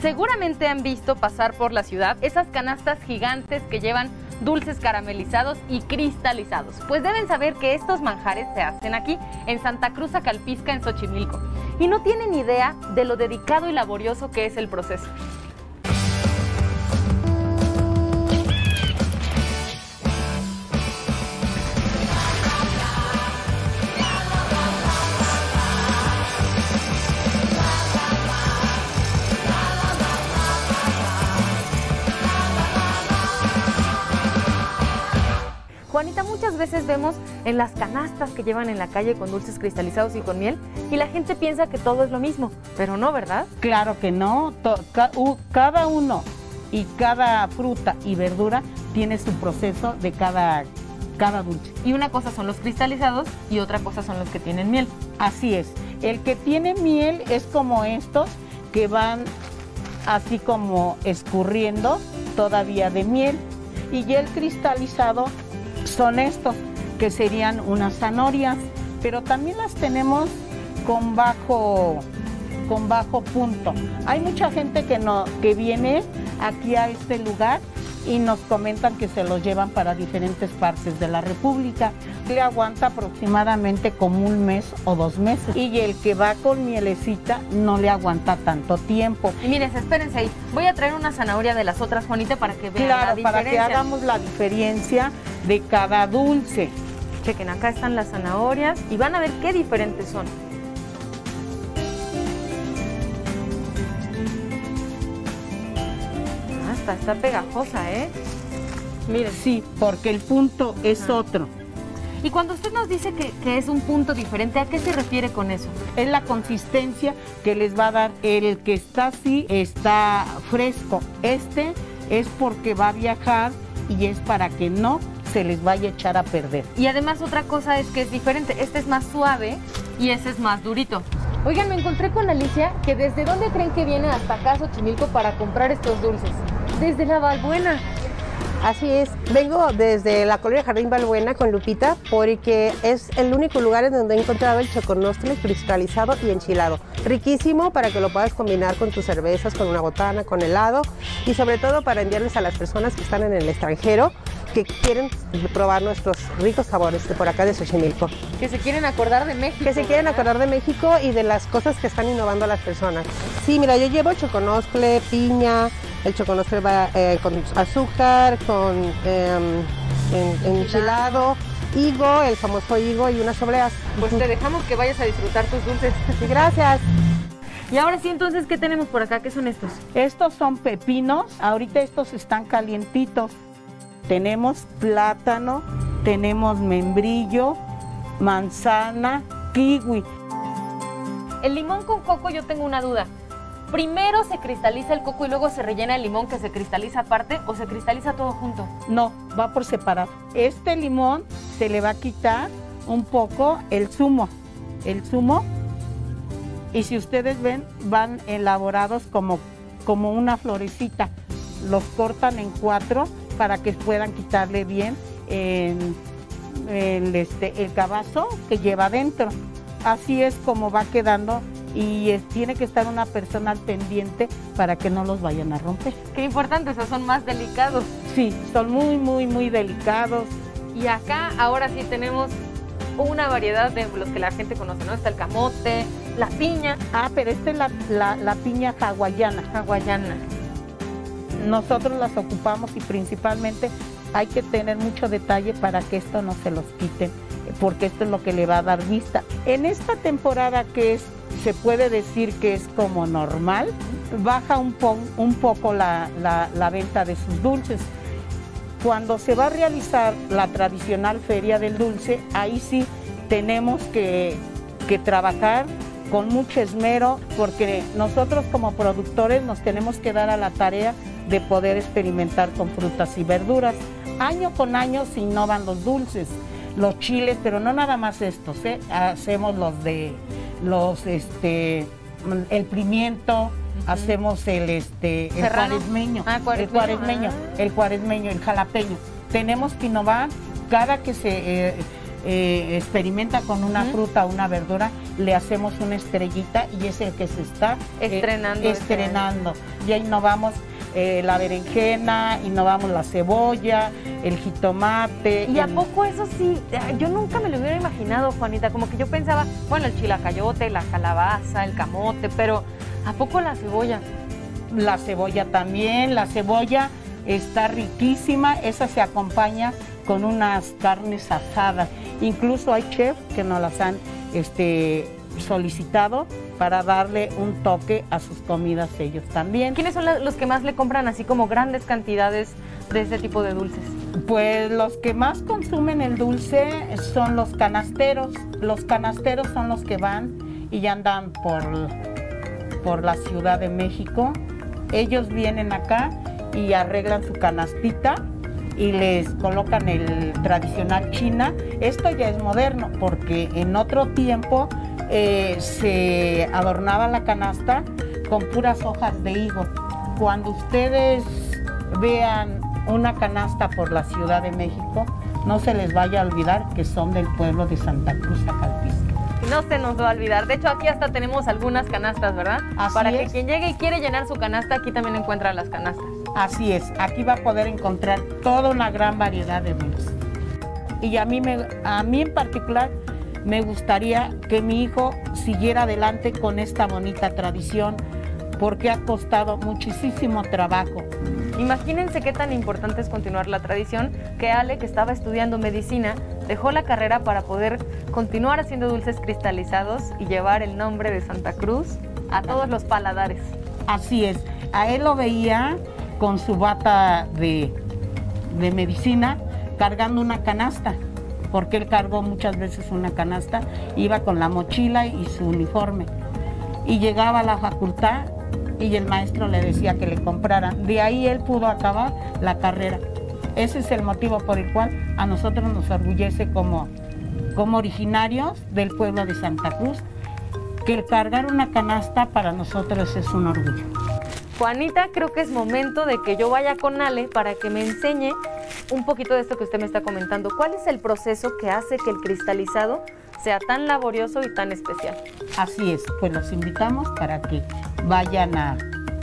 Seguramente 0.00 0.66
han 0.66 0.82
visto 0.82 1.14
pasar 1.14 1.52
por 1.52 1.72
la 1.72 1.82
ciudad 1.82 2.16
esas 2.22 2.46
canastas 2.48 2.98
gigantes 3.02 3.62
que 3.64 3.80
llevan 3.80 4.08
dulces 4.40 4.78
caramelizados 4.80 5.58
y 5.68 5.82
cristalizados. 5.82 6.76
Pues 6.88 7.02
deben 7.02 7.28
saber 7.28 7.52
que 7.54 7.74
estos 7.74 8.00
manjares 8.00 8.46
se 8.54 8.62
hacen 8.62 8.94
aquí, 8.94 9.18
en 9.46 9.60
Santa 9.60 9.90
Cruz 9.90 10.14
Acalpisca, 10.14 10.72
en 10.72 10.82
Xochimilco. 10.82 11.38
Y 11.78 11.86
no 11.86 12.02
tienen 12.02 12.32
idea 12.32 12.74
de 12.94 13.04
lo 13.04 13.16
dedicado 13.16 13.68
y 13.68 13.72
laborioso 13.72 14.30
que 14.30 14.46
es 14.46 14.56
el 14.56 14.68
proceso. 14.68 15.04
Veces 36.60 36.86
vemos 36.86 37.16
en 37.44 37.56
las 37.56 37.72
canastas 37.72 38.30
que 38.30 38.44
llevan 38.44 38.68
en 38.68 38.78
la 38.78 38.86
calle 38.86 39.14
con 39.14 39.30
dulces 39.30 39.58
cristalizados 39.58 40.14
y 40.14 40.20
con 40.20 40.38
miel 40.38 40.58
y 40.90 40.96
la 40.96 41.08
gente 41.08 41.34
piensa 41.34 41.66
que 41.66 41.78
todo 41.78 42.04
es 42.04 42.10
lo 42.10 42.20
mismo, 42.20 42.52
pero 42.76 42.96
no, 42.96 43.10
¿verdad? 43.12 43.46
Claro 43.58 43.98
que 43.98 44.12
no, 44.12 44.52
cada 45.50 45.86
uno 45.88 46.22
y 46.70 46.84
cada 46.96 47.48
fruta 47.48 47.96
y 48.04 48.14
verdura 48.14 48.62
tiene 48.92 49.18
su 49.18 49.32
proceso 49.32 49.94
de 50.00 50.12
cada, 50.12 50.64
cada 51.16 51.42
dulce. 51.42 51.72
Y 51.84 51.94
una 51.94 52.10
cosa 52.10 52.30
son 52.30 52.46
los 52.46 52.56
cristalizados 52.56 53.26
y 53.50 53.58
otra 53.58 53.80
cosa 53.80 54.02
son 54.02 54.18
los 54.18 54.28
que 54.28 54.38
tienen 54.38 54.70
miel. 54.70 54.86
Así 55.18 55.54
es, 55.54 55.72
el 56.02 56.20
que 56.20 56.36
tiene 56.36 56.74
miel 56.74 57.24
es 57.30 57.44
como 57.44 57.84
estos 57.84 58.28
que 58.70 58.86
van 58.86 59.24
así 60.06 60.38
como 60.38 60.98
escurriendo 61.04 61.98
todavía 62.36 62.90
de 62.90 63.04
miel 63.04 63.38
y 63.92 64.04
ya 64.04 64.20
el 64.20 64.28
cristalizado 64.28 65.24
son 65.84 66.18
estos 66.18 66.54
que 66.98 67.10
serían 67.10 67.60
unas 67.60 67.94
zanahorias, 67.94 68.56
pero 69.02 69.22
también 69.22 69.56
las 69.56 69.74
tenemos 69.74 70.28
con 70.86 71.16
bajo 71.16 72.00
con 72.68 72.88
bajo 72.88 73.22
punto. 73.22 73.74
Hay 74.06 74.20
mucha 74.20 74.50
gente 74.50 74.84
que 74.84 74.98
no 74.98 75.24
que 75.42 75.54
viene 75.54 76.04
aquí 76.40 76.76
a 76.76 76.88
este 76.88 77.18
lugar 77.18 77.60
y 78.10 78.18
nos 78.18 78.40
comentan 78.40 78.98
que 78.98 79.06
se 79.06 79.22
los 79.22 79.42
llevan 79.44 79.70
para 79.70 79.94
diferentes 79.94 80.50
partes 80.50 80.98
de 80.98 81.06
la 81.06 81.20
República. 81.20 81.92
Le 82.28 82.40
aguanta 82.40 82.86
aproximadamente 82.86 83.92
como 83.92 84.26
un 84.26 84.44
mes 84.44 84.66
o 84.84 84.96
dos 84.96 85.18
meses. 85.18 85.54
Y 85.54 85.78
el 85.78 85.94
que 85.96 86.14
va 86.14 86.34
con 86.34 86.66
mielecita 86.66 87.40
no 87.52 87.78
le 87.78 87.88
aguanta 87.88 88.36
tanto 88.36 88.78
tiempo. 88.78 89.32
Y 89.44 89.48
miren, 89.48 89.74
espérense 89.76 90.18
ahí. 90.18 90.30
Voy 90.52 90.66
a 90.66 90.74
traer 90.74 90.94
una 90.94 91.12
zanahoria 91.12 91.54
de 91.54 91.62
las 91.62 91.80
otras, 91.80 92.04
Juanita, 92.06 92.34
para 92.34 92.54
que 92.54 92.70
vean 92.70 92.88
la 92.88 92.96
Claro, 92.96 93.22
para 93.22 93.38
que 93.38 93.50
diferencia. 93.50 93.64
hagamos 93.64 94.02
la 94.02 94.18
diferencia 94.18 95.12
de 95.46 95.60
cada 95.60 96.06
dulce. 96.08 96.68
Chequen, 97.22 97.48
acá 97.48 97.68
están 97.68 97.94
las 97.94 98.08
zanahorias 98.08 98.80
y 98.90 98.96
van 98.96 99.14
a 99.14 99.20
ver 99.20 99.30
qué 99.40 99.52
diferentes 99.52 100.08
son. 100.08 100.26
Está, 106.94 107.14
pegajosa, 107.14 107.90
¿eh? 107.92 108.08
Miren. 109.08 109.32
Sí, 109.32 109.62
porque 109.78 110.10
el 110.10 110.20
punto 110.20 110.74
es 110.82 111.02
Ajá. 111.02 111.14
otro. 111.14 111.48
Y 112.22 112.30
cuando 112.30 112.52
usted 112.54 112.72
nos 112.72 112.88
dice 112.88 113.14
que, 113.14 113.30
que 113.42 113.56
es 113.56 113.68
un 113.68 113.80
punto 113.80 114.12
diferente, 114.12 114.58
¿a 114.58 114.66
qué 114.66 114.78
se 114.78 114.92
refiere 114.92 115.30
con 115.30 115.50
eso? 115.50 115.68
Es 115.96 116.08
la 116.08 116.22
consistencia 116.22 117.14
que 117.44 117.54
les 117.54 117.78
va 117.78 117.88
a 117.88 117.92
dar. 117.92 118.10
El 118.22 118.58
que 118.58 118.74
está 118.74 119.06
así 119.06 119.46
está 119.48 120.26
fresco. 120.50 121.00
Este 121.22 121.72
es 122.10 122.28
porque 122.38 122.74
va 122.74 122.88
a 122.88 122.92
viajar 122.92 123.52
y 123.88 124.06
es 124.06 124.18
para 124.20 124.50
que 124.50 124.68
no 124.68 125.00
se 125.32 125.44
les 125.44 125.62
vaya 125.62 125.88
a 125.88 125.92
echar 125.92 126.16
a 126.16 126.22
perder. 126.22 126.64
Y 126.76 126.86
además 126.86 127.22
otra 127.22 127.44
cosa 127.44 127.78
es 127.78 127.86
que 127.86 128.02
es 128.02 128.10
diferente. 128.10 128.56
Este 128.60 128.80
es 128.80 128.86
más 128.86 129.04
suave 129.04 129.56
y 129.98 130.10
ese 130.10 130.30
es 130.30 130.38
más 130.38 130.62
durito. 130.62 131.02
Oigan, 131.46 131.70
me 131.70 131.76
encontré 131.76 132.10
con 132.10 132.28
Alicia, 132.28 132.74
que 132.84 132.94
desde 132.94 133.24
dónde 133.24 133.46
creen 133.46 133.70
que 133.70 133.86
viene 133.86 134.08
hasta 134.08 134.34
acá 134.34 134.58
Xochimilco 134.58 135.06
para 135.06 135.38
comprar 135.38 135.70
estos 135.70 136.02
dulces. 136.02 136.32
Desde 136.80 137.04
la 137.04 137.18
Balbuena. 137.18 137.78
Así 138.62 138.90
es, 138.90 139.10
vengo 139.32 139.68
desde 139.72 140.26
la 140.26 140.38
colonia 140.38 140.64
Jardín 140.64 140.90
Balbuena 140.90 141.34
con 141.34 141.50
Lupita 141.50 141.96
porque 142.10 142.72
es 142.82 143.08
el 143.16 143.32
único 143.32 143.60
lugar 143.60 143.84
en 143.84 143.92
donde 143.92 144.14
he 144.14 144.20
encontrado 144.20 144.60
el 144.60 144.70
choconostle 144.70 145.34
cristalizado 145.36 146.14
y 146.22 146.30
enchilado. 146.30 146.78
Riquísimo 147.04 147.70
para 147.70 147.90
que 147.90 148.00
lo 148.00 148.10
puedas 148.10 148.34
combinar 148.34 148.76
con 148.76 148.90
tus 148.90 149.06
cervezas, 149.06 149.54
con 149.54 149.68
una 149.68 149.80
botana, 149.80 150.24
con 150.24 150.42
helado 150.42 150.82
y 151.26 151.32
sobre 151.32 151.56
todo 151.56 151.82
para 151.82 152.02
enviarles 152.02 152.36
a 152.36 152.42
las 152.42 152.56
personas 152.58 152.94
que 152.94 153.02
están 153.02 153.22
en 153.22 153.32
el 153.32 153.48
extranjero 153.48 154.12
que 154.52 154.64
quieren 154.64 155.08
probar 155.54 155.82
nuestros 155.82 156.16
ricos 156.38 156.66
sabores 156.66 157.08
de 157.08 157.14
por 157.14 157.28
acá 157.28 157.44
de 157.44 157.54
Xochimilco. 157.54 158.08
Que 158.38 158.48
se 158.48 158.58
quieren 158.58 158.84
acordar 158.84 159.26
de 159.26 159.34
México. 159.34 159.64
Que 159.64 159.72
se 159.72 159.84
quieren 159.84 160.04
¿verdad? 160.04 160.20
acordar 160.20 160.38
de 160.38 160.46
México 160.46 160.94
y 161.02 161.12
de 161.12 161.22
las 161.22 161.46
cosas 161.46 161.76
que 161.76 161.86
están 161.86 162.08
innovando 162.08 162.46
las 162.46 162.60
personas. 162.60 163.06
Sí, 163.46 163.58
mira, 163.58 163.76
yo 163.76 163.86
llevo 163.86 164.12
choconoscle, 164.12 165.00
piña, 165.10 165.70
el 166.04 166.14
choconoscle 166.14 166.60
va 166.60 166.88
eh, 166.94 167.18
con 167.22 167.42
azúcar, 167.56 168.38
con 168.46 168.84
en- 169.04 169.64
enchilado, 170.44 171.36
higo, 171.76 172.22
el 172.22 172.36
famoso 172.36 172.76
higo 172.78 173.08
y 173.10 173.20
unas 173.20 173.40
obleas. 173.42 173.72
Pues 173.98 174.16
te 174.16 174.26
dejamos 174.28 174.62
que 174.64 174.76
vayas 174.76 174.98
a 175.00 175.04
disfrutar 175.04 175.44
tus 175.46 175.64
dulces. 175.64 175.92
Sí, 176.18 176.26
gracias. 176.28 176.80
Y 177.70 177.78
ahora 177.78 177.98
sí, 178.00 178.08
entonces, 178.08 178.46
¿qué 178.46 178.58
tenemos 178.58 178.86
por 178.86 179.02
acá? 179.02 179.20
¿Qué 179.20 179.30
son 179.30 179.46
estos? 179.46 179.70
Estos 179.94 180.34
son 180.34 180.56
pepinos, 180.58 181.26
ahorita 181.40 181.80
estos 181.80 182.12
están 182.12 182.44
calientitos. 182.44 183.30
Tenemos 184.08 184.66
plátano, 184.80 185.62
tenemos 186.02 186.58
membrillo, 186.58 187.56
manzana, 188.18 189.22
kiwi. 189.54 190.02
El 191.44 191.54
limón 191.54 191.84
con 191.84 192.00
coco 192.00 192.28
yo 192.30 192.42
tengo 192.44 192.64
una 192.64 192.80
duda. 192.82 193.06
¿Primero 193.70 194.24
se 194.24 194.38
cristaliza 194.38 194.94
el 194.94 195.02
coco 195.02 195.26
y 195.26 195.28
luego 195.28 195.48
se 195.50 195.62
rellena 195.62 195.94
el 195.96 196.02
limón 196.02 196.26
que 196.26 196.38
se 196.38 196.50
cristaliza 196.50 197.00
aparte 197.00 197.40
o 197.46 197.54
se 197.54 197.66
cristaliza 197.66 198.14
todo 198.14 198.32
junto? 198.32 198.66
No, 198.88 199.12
va 199.38 199.52
por 199.52 199.64
separado. 199.64 200.10
Este 200.34 200.74
limón 200.76 201.24
se 201.58 201.68
le 201.68 201.80
va 201.80 201.90
a 201.90 201.94
quitar 201.94 202.50
un 202.86 203.04
poco 203.04 203.58
el 203.70 203.88
zumo. 203.88 204.28
El 204.84 205.04
zumo. 205.04 205.44
Y 206.72 206.82
si 206.84 206.96
ustedes 206.96 207.40
ven, 207.42 207.64
van 207.84 208.20
elaborados 208.26 209.04
como, 209.04 209.38
como 209.84 210.12
una 210.12 210.36
florecita. 210.36 211.10
Los 211.68 211.84
cortan 211.96 212.38
en 212.38 212.50
cuatro 212.50 213.04
para 213.38 213.58
que 213.58 213.72
puedan 213.72 214.12
quitarle 214.12 214.64
bien 214.64 214.96
en- 215.28 215.94
el, 216.68 217.14
este, 217.14 217.64
el 217.64 217.72
cabazo 217.72 218.28
que 218.48 218.58
lleva 218.58 218.86
adentro. 218.86 219.28
Así 219.84 220.22
es 220.22 220.34
como 220.44 220.70
va 220.70 220.84
quedando 220.84 221.40
y 221.74 222.10
es- 222.10 222.26
tiene 222.28 222.54
que 222.54 222.64
estar 222.64 222.86
una 222.86 223.06
persona 223.06 223.52
al 223.52 223.58
pendiente 223.58 224.28
para 224.56 224.76
que 224.76 224.90
no 224.90 225.04
los 225.04 225.20
vayan 225.20 225.52
a 225.52 225.58
romper. 225.58 225.92
Qué 226.14 226.24
importante, 226.24 226.70
esos 226.72 226.88
son 226.88 227.04
más 227.06 227.24
delicados. 227.24 227.84
Sí, 228.14 228.34
son 228.52 228.70
muy, 228.70 228.96
muy, 228.98 229.26
muy 229.26 229.50
delicados. 229.50 230.24
Y 230.74 230.86
acá 230.86 231.30
ahora 231.38 231.68
sí 231.68 231.84
tenemos 231.88 232.30
una 232.98 233.28
variedad 233.28 233.70
de 233.70 233.86
los 233.96 234.08
que 234.10 234.18
la 234.18 234.30
gente 234.30 234.54
conoce, 234.56 234.84
¿no? 234.84 234.94
Está 234.94 235.08
el 235.10 235.14
camote, 235.16 235.84
la 236.18 236.26
piña 236.28 236.76
Ah, 236.92 237.10
pero 237.14 237.30
esta 237.30 237.50
es 237.50 237.56
la, 237.56 237.70
la- 237.88 238.16
la 238.16 238.34
piña 238.34 238.74
hawaiana. 238.80 239.42
hawaiana. 239.54 240.16
Nosotros 241.46 241.98
las 241.98 242.16
ocupamos 242.16 242.70
y 242.76 242.80
principalmente 242.80 243.70
hay 244.12 244.26
que 244.26 244.42
tener 244.42 244.76
mucho 244.76 245.08
detalle 245.08 245.54
para 245.54 245.80
que 245.80 245.96
esto 245.96 246.20
no 246.20 246.34
se 246.42 246.50
los 246.50 246.64
quiten, 246.78 247.10
porque 247.60 247.86
esto 247.86 248.04
es 248.04 248.10
lo 248.10 248.22
que 248.22 248.32
le 248.32 248.44
va 248.46 248.58
a 248.58 248.62
dar 248.62 248.84
vista. 248.84 249.22
En 249.46 249.64
esta 249.64 249.96
temporada 249.96 250.64
que 250.64 250.94
es, 250.94 251.02
se 251.42 251.54
puede 251.54 251.88
decir 251.90 252.32
que 252.34 252.54
es 252.54 252.68
como 252.76 253.06
normal, 253.06 253.68
baja 254.22 254.58
un, 254.58 254.72
po- 254.72 254.98
un 255.16 255.34
poco 255.34 255.72
la, 255.72 256.08
la- 256.20 256.70
venta 256.70 257.04
de 257.04 257.16
sus 257.16 257.42
dulces. 257.42 257.80
Cuando 258.82 259.18
se 259.18 259.34
va 259.34 259.46
a 259.46 259.50
realizar 259.50 260.14
la 260.30 260.46
tradicional 260.48 261.20
feria 261.20 261.58
del 261.58 261.76
dulce, 261.76 262.20
ahí 262.32 262.60
sí 262.60 262.86
tenemos 263.28 263.82
que, 263.92 264.36
que 264.88 264.98
trabajar 264.98 265.66
con 266.10 266.28
mucho 266.28 266.60
esmero 266.60 267.20
porque 267.36 267.82
nosotros 267.96 268.44
como 268.50 268.72
productores 268.72 269.42
nos 269.42 269.60
tenemos 269.62 269.98
que 269.98 270.12
dar 270.12 270.28
a 270.30 270.36
la 270.36 270.50
tarea 270.50 270.94
de 271.28 271.40
poder 271.40 271.76
experimentar 271.76 272.48
con 272.50 272.68
frutas 272.70 273.16
y 273.18 273.22
verduras. 273.24 273.74
Año 274.18 274.50
con 274.52 274.74
año 274.74 275.04
se 275.14 275.20
innovan 275.20 275.64
los 275.66 275.84
dulces, 275.84 276.26
los 276.76 276.98
chiles, 276.98 277.36
pero 277.42 277.60
no 277.60 277.72
nada 277.72 277.96
más 277.96 278.20
estos, 278.22 278.64
¿eh? 278.64 278.80
hacemos 278.90 279.56
los 279.56 279.84
de 279.84 280.12
los 280.64 281.06
este 281.06 281.86
el 282.50 282.64
pimiento, 282.66 283.50
hacemos 283.86 284.46
el 284.46 284.68
este 284.70 285.28
el 285.28 285.32
Serrano. 285.34 285.74
cuaresmeño, 285.76 286.24
Ah, 286.26 286.36
el 286.36 286.42
cuaresmeño, 286.42 286.72
cuaresmeño, 286.72 287.30
ah. 287.30 287.54
el 287.58 287.72
cuaresmeño, 287.72 288.30
el 288.30 288.40
jalapeño. 288.40 288.96
Tenemos 289.32 289.72
que 289.74 289.86
innovar 289.86 290.28
cada 290.70 290.98
que 290.98 291.14
se 291.14 291.68
eh, 291.68 291.74
eh, 292.24 292.76
experimenta 292.76 293.40
con 293.42 293.64
una 293.64 293.84
fruta 293.84 294.26
o 294.26 294.28
una 294.28 294.48
verdura, 294.48 294.90
le 295.18 295.34
hacemos 295.34 295.74
una 295.80 295.96
estrellita 295.96 296.66
y 296.80 296.86
es 296.86 297.00
el 297.00 297.12
que 297.14 297.26
se 297.26 297.42
está 297.42 297.76
eh, 298.00 298.16
estrenando. 298.16 298.68
estrenando. 298.68 299.52
Y 299.86 299.92
ahí 299.92 300.00
innovamos 300.00 300.54
eh, 300.94 301.22
la 301.24 301.38
berenjena, 301.38 302.40
innovamos 302.44 302.90
la 302.90 303.04
cebolla, 303.04 303.90
el 304.24 304.36
jitomate. 304.36 305.46
¿Y 305.48 305.58
a 305.60 305.68
poco 305.68 306.04
eso 306.04 306.26
sí? 306.36 306.58
Yo 306.98 307.08
nunca 307.08 307.38
me 307.40 307.48
lo 307.48 307.58
hubiera 307.58 307.76
imaginado, 307.76 308.32
Juanita. 308.32 308.70
Como 308.70 308.90
que 308.90 308.96
yo 308.96 309.06
pensaba, 309.06 309.46
bueno, 309.68 309.86
el 309.86 309.98
chilacayote, 309.98 310.68
la 310.68 310.82
calabaza, 310.82 311.64
el 311.64 311.74
camote, 311.74 312.28
pero 312.36 312.64
¿a 313.06 313.12
poco 313.12 313.40
la 313.40 313.54
cebolla? 313.54 314.00
La 314.76 314.98
cebolla 314.98 315.44
también, 315.46 316.14
la 316.14 316.26
cebolla 316.26 316.90
está 317.26 317.68
riquísima, 317.68 318.54
esa 318.54 318.88
se 318.88 319.00
acompaña 319.00 319.72
con 320.10 320.24
unas 320.24 320.74
carnes 320.80 321.30
asadas. 321.30 321.88
Incluso 322.20 322.72
hay 322.72 322.82
chefs 322.90 323.20
que 323.36 323.44
nos 323.44 323.60
las 323.60 323.80
han 323.80 323.96
este, 324.34 325.06
solicitado 325.38 326.26
para 326.58 326.82
darle 326.82 327.28
un 327.38 327.62
toque 327.62 328.04
a 328.10 328.18
sus 328.18 328.38
comidas 328.38 328.88
ellos 328.98 329.22
también. 329.32 329.72
¿Quiénes 329.72 329.94
son 329.94 330.04
los 330.24 330.34
que 330.34 330.46
más 330.46 330.64
le 330.64 330.74
compran 330.74 331.06
así 331.06 331.22
como 331.22 331.46
grandes 331.46 331.84
cantidades 331.84 332.54
de 332.92 333.02
este 333.02 333.20
tipo 333.20 333.44
de 333.44 333.54
dulces? 333.54 333.84
Pues 334.26 334.72
los 334.72 334.96
que 334.96 335.14
más 335.14 335.42
consumen 335.42 336.00
el 336.00 336.18
dulce 336.18 336.68
son 337.14 337.36
los 337.36 337.50
canasteros. 337.54 338.34
Los 338.60 338.84
canasteros 338.84 339.46
son 339.54 339.68
los 339.68 339.84
que 339.84 339.96
van 339.96 340.66
y 340.72 340.88
andan 340.88 341.32
por, 341.34 341.62
por 342.82 343.04
la 343.04 343.14
Ciudad 343.14 343.60
de 343.60 343.68
México. 343.68 344.32
Ellos 344.90 345.28
vienen 345.28 345.72
acá 345.72 346.10
y 346.52 346.72
arreglan 346.72 347.22
su 347.22 347.32
canastita 347.34 348.16
y 348.80 348.92
les 348.92 349.28
colocan 349.34 349.88
el 349.90 350.32
tradicional 350.42 351.10
china. 351.10 351.52
Esto 351.80 352.10
ya 352.10 352.30
es 352.30 352.42
moderno 352.42 352.90
porque 352.98 353.50
en 353.54 353.76
otro 353.76 354.06
tiempo 354.08 354.70
eh, 355.10 355.56
se 355.58 356.48
adornaba 356.54 357.06
la 357.06 357.22
canasta 357.22 357.84
con 358.30 358.42
puras 358.48 358.82
hojas 358.82 359.22
de 359.22 359.32
higo. 359.32 359.66
Cuando 360.18 360.50
ustedes 360.50 361.22
vean 362.00 362.62
una 362.86 363.14
canasta 363.14 363.68
por 363.68 363.92
la 363.92 364.02
Ciudad 364.04 364.42
de 364.42 364.52
México, 364.52 365.04
no 365.44 365.58
se 365.58 365.74
les 365.74 365.92
vaya 365.92 366.22
a 366.22 366.24
olvidar 366.24 366.66
que 366.74 366.84
son 366.84 367.12
del 367.12 367.26
pueblo 367.36 367.66
de 367.66 367.76
Santa 367.76 368.18
Cruz 368.18 368.40
Acalpisca. 368.48 369.10
No 369.50 369.62
se 369.62 369.78
nos 369.78 370.00
va 370.00 370.10
a 370.10 370.12
olvidar. 370.14 370.46
De 370.46 370.54
hecho, 370.54 370.68
aquí 370.68 370.88
hasta 370.88 371.08
tenemos 371.08 371.48
algunas 371.48 371.86
canastas, 371.86 372.34
¿verdad? 372.34 372.60
Para 372.94 373.10
que 373.10 373.26
quien 373.26 373.46
llegue 373.46 373.70
y 373.70 373.74
quiere 373.74 374.00
llenar 374.00 374.26
su 374.26 374.34
canasta, 374.34 374.76
aquí 374.76 374.90
también 374.90 375.16
encuentra 375.16 375.52
las 375.52 375.68
canastas. 375.68 376.19
Así 376.34 376.72
es, 376.72 376.92
aquí 376.98 377.22
va 377.22 377.34
a 377.34 377.36
poder 377.36 377.66
encontrar 377.66 378.20
toda 378.42 378.70
una 378.70 378.90
gran 378.90 379.18
variedad 379.18 379.62
de 379.62 379.74
dulces. 379.74 380.12
Y 381.02 381.16
a 381.16 381.24
mí, 381.24 381.40
me, 381.40 381.66
a 381.84 382.02
mí 382.02 382.22
en 382.22 382.34
particular 382.34 382.90
me 383.44 383.62
gustaría 383.62 384.30
que 384.48 384.60
mi 384.60 384.82
hijo 384.82 385.10
siguiera 385.34 385.82
adelante 385.82 386.32
con 386.32 386.58
esta 386.58 386.86
bonita 386.86 387.34
tradición 387.34 387.96
porque 388.58 388.90
ha 388.90 388.98
costado 389.06 389.56
muchísimo 389.56 390.42
trabajo. 390.42 391.02
Imagínense 391.58 392.20
qué 392.20 392.32
tan 392.32 392.52
importante 392.52 393.00
es 393.00 393.08
continuar 393.08 393.48
la 393.48 393.60
tradición 393.60 394.12
que 394.38 394.50
Ale, 394.50 394.78
que 394.78 394.86
estaba 394.86 395.12
estudiando 395.12 395.58
medicina, 395.58 396.14
dejó 396.46 396.70
la 396.70 396.82
carrera 396.82 397.20
para 397.20 397.42
poder 397.42 397.78
continuar 398.10 398.60
haciendo 398.60 398.88
dulces 398.88 399.18
cristalizados 399.20 400.02
y 400.18 400.26
llevar 400.26 400.62
el 400.62 400.76
nombre 400.76 401.10
de 401.10 401.22
Santa 401.22 401.54
Cruz 401.54 401.98
a 402.30 402.42
todos 402.42 402.68
los 402.68 402.84
paladares. 402.84 403.40
Así 403.86 404.26
es, 404.26 404.38
a 404.72 404.88
él 404.88 405.04
lo 405.04 405.14
veía 405.14 405.78
con 406.20 406.38
su 406.38 406.54
bata 406.56 407.26
de, 407.34 407.74
de 408.60 408.70
medicina 408.70 409.38
cargando 409.78 410.20
una 410.20 410.42
canasta, 410.42 410.94
porque 411.50 411.78
él 411.78 411.88
cargó 411.88 412.20
muchas 412.20 412.58
veces 412.58 412.90
una 412.92 413.10
canasta, 413.10 413.62
iba 413.96 414.20
con 414.20 414.38
la 414.38 414.50
mochila 414.50 415.06
y 415.06 415.24
su 415.24 415.46
uniforme. 415.46 416.04
Y 416.86 416.98
llegaba 416.98 417.40
a 417.40 417.42
la 417.42 417.56
facultad 417.56 418.26
y 418.78 418.94
el 418.96 419.06
maestro 419.06 419.48
le 419.48 419.62
decía 419.62 419.96
que 419.98 420.06
le 420.06 420.22
compraran. 420.22 420.86
De 420.86 421.00
ahí 421.00 421.26
él 421.26 421.40
pudo 421.40 421.66
acabar 421.66 422.12
la 422.42 422.58
carrera. 422.58 422.98
Ese 423.56 423.80
es 423.80 423.90
el 423.90 424.02
motivo 424.02 424.38
por 424.38 424.58
el 424.58 424.70
cual 424.72 424.90
a 425.16 425.24
nosotros 425.24 425.72
nos 425.72 425.90
orgullece 425.90 426.50
como, 426.52 426.86
como 427.56 427.78
originarios 427.78 428.62
del 428.72 428.90
pueblo 428.90 429.24
de 429.24 429.34
Santa 429.34 429.78
Cruz, 429.78 429.98
que 430.84 430.94
el 430.94 431.06
cargar 431.06 431.46
una 431.46 431.70
canasta 431.70 432.26
para 432.26 432.52
nosotros 432.52 433.16
es 433.16 433.26
un 433.32 433.46
orgullo. 433.46 434.09
Juanita, 434.60 435.08
creo 435.10 435.32
que 435.32 435.40
es 435.40 435.48
momento 435.48 436.04
de 436.04 436.20
que 436.20 436.36
yo 436.36 436.50
vaya 436.50 436.76
con 436.76 437.00
Ale 437.00 437.28
para 437.28 437.54
que 437.54 437.70
me 437.70 437.80
enseñe 437.80 438.34
un 438.90 439.06
poquito 439.06 439.32
de 439.32 439.40
esto 439.40 439.56
que 439.56 439.64
usted 439.64 439.80
me 439.80 439.86
está 439.86 440.02
comentando. 440.02 440.50
¿Cuál 440.54 440.74
es 440.74 440.86
el 440.86 440.98
proceso 440.98 441.56
que 441.58 441.70
hace 441.70 441.96
que 441.96 442.10
el 442.10 442.18
cristalizado 442.18 443.02
sea 443.42 443.58
tan 443.58 443.86
laborioso 443.86 444.42
y 444.42 444.52
tan 444.52 444.70
especial? 444.70 445.16
Así 445.56 445.92
es, 445.92 446.02
pues 446.20 446.34
los 446.34 446.52
invitamos 446.52 447.08
para 447.18 447.40
que 447.40 447.62
vayan 448.04 448.54
a, 448.54 448.76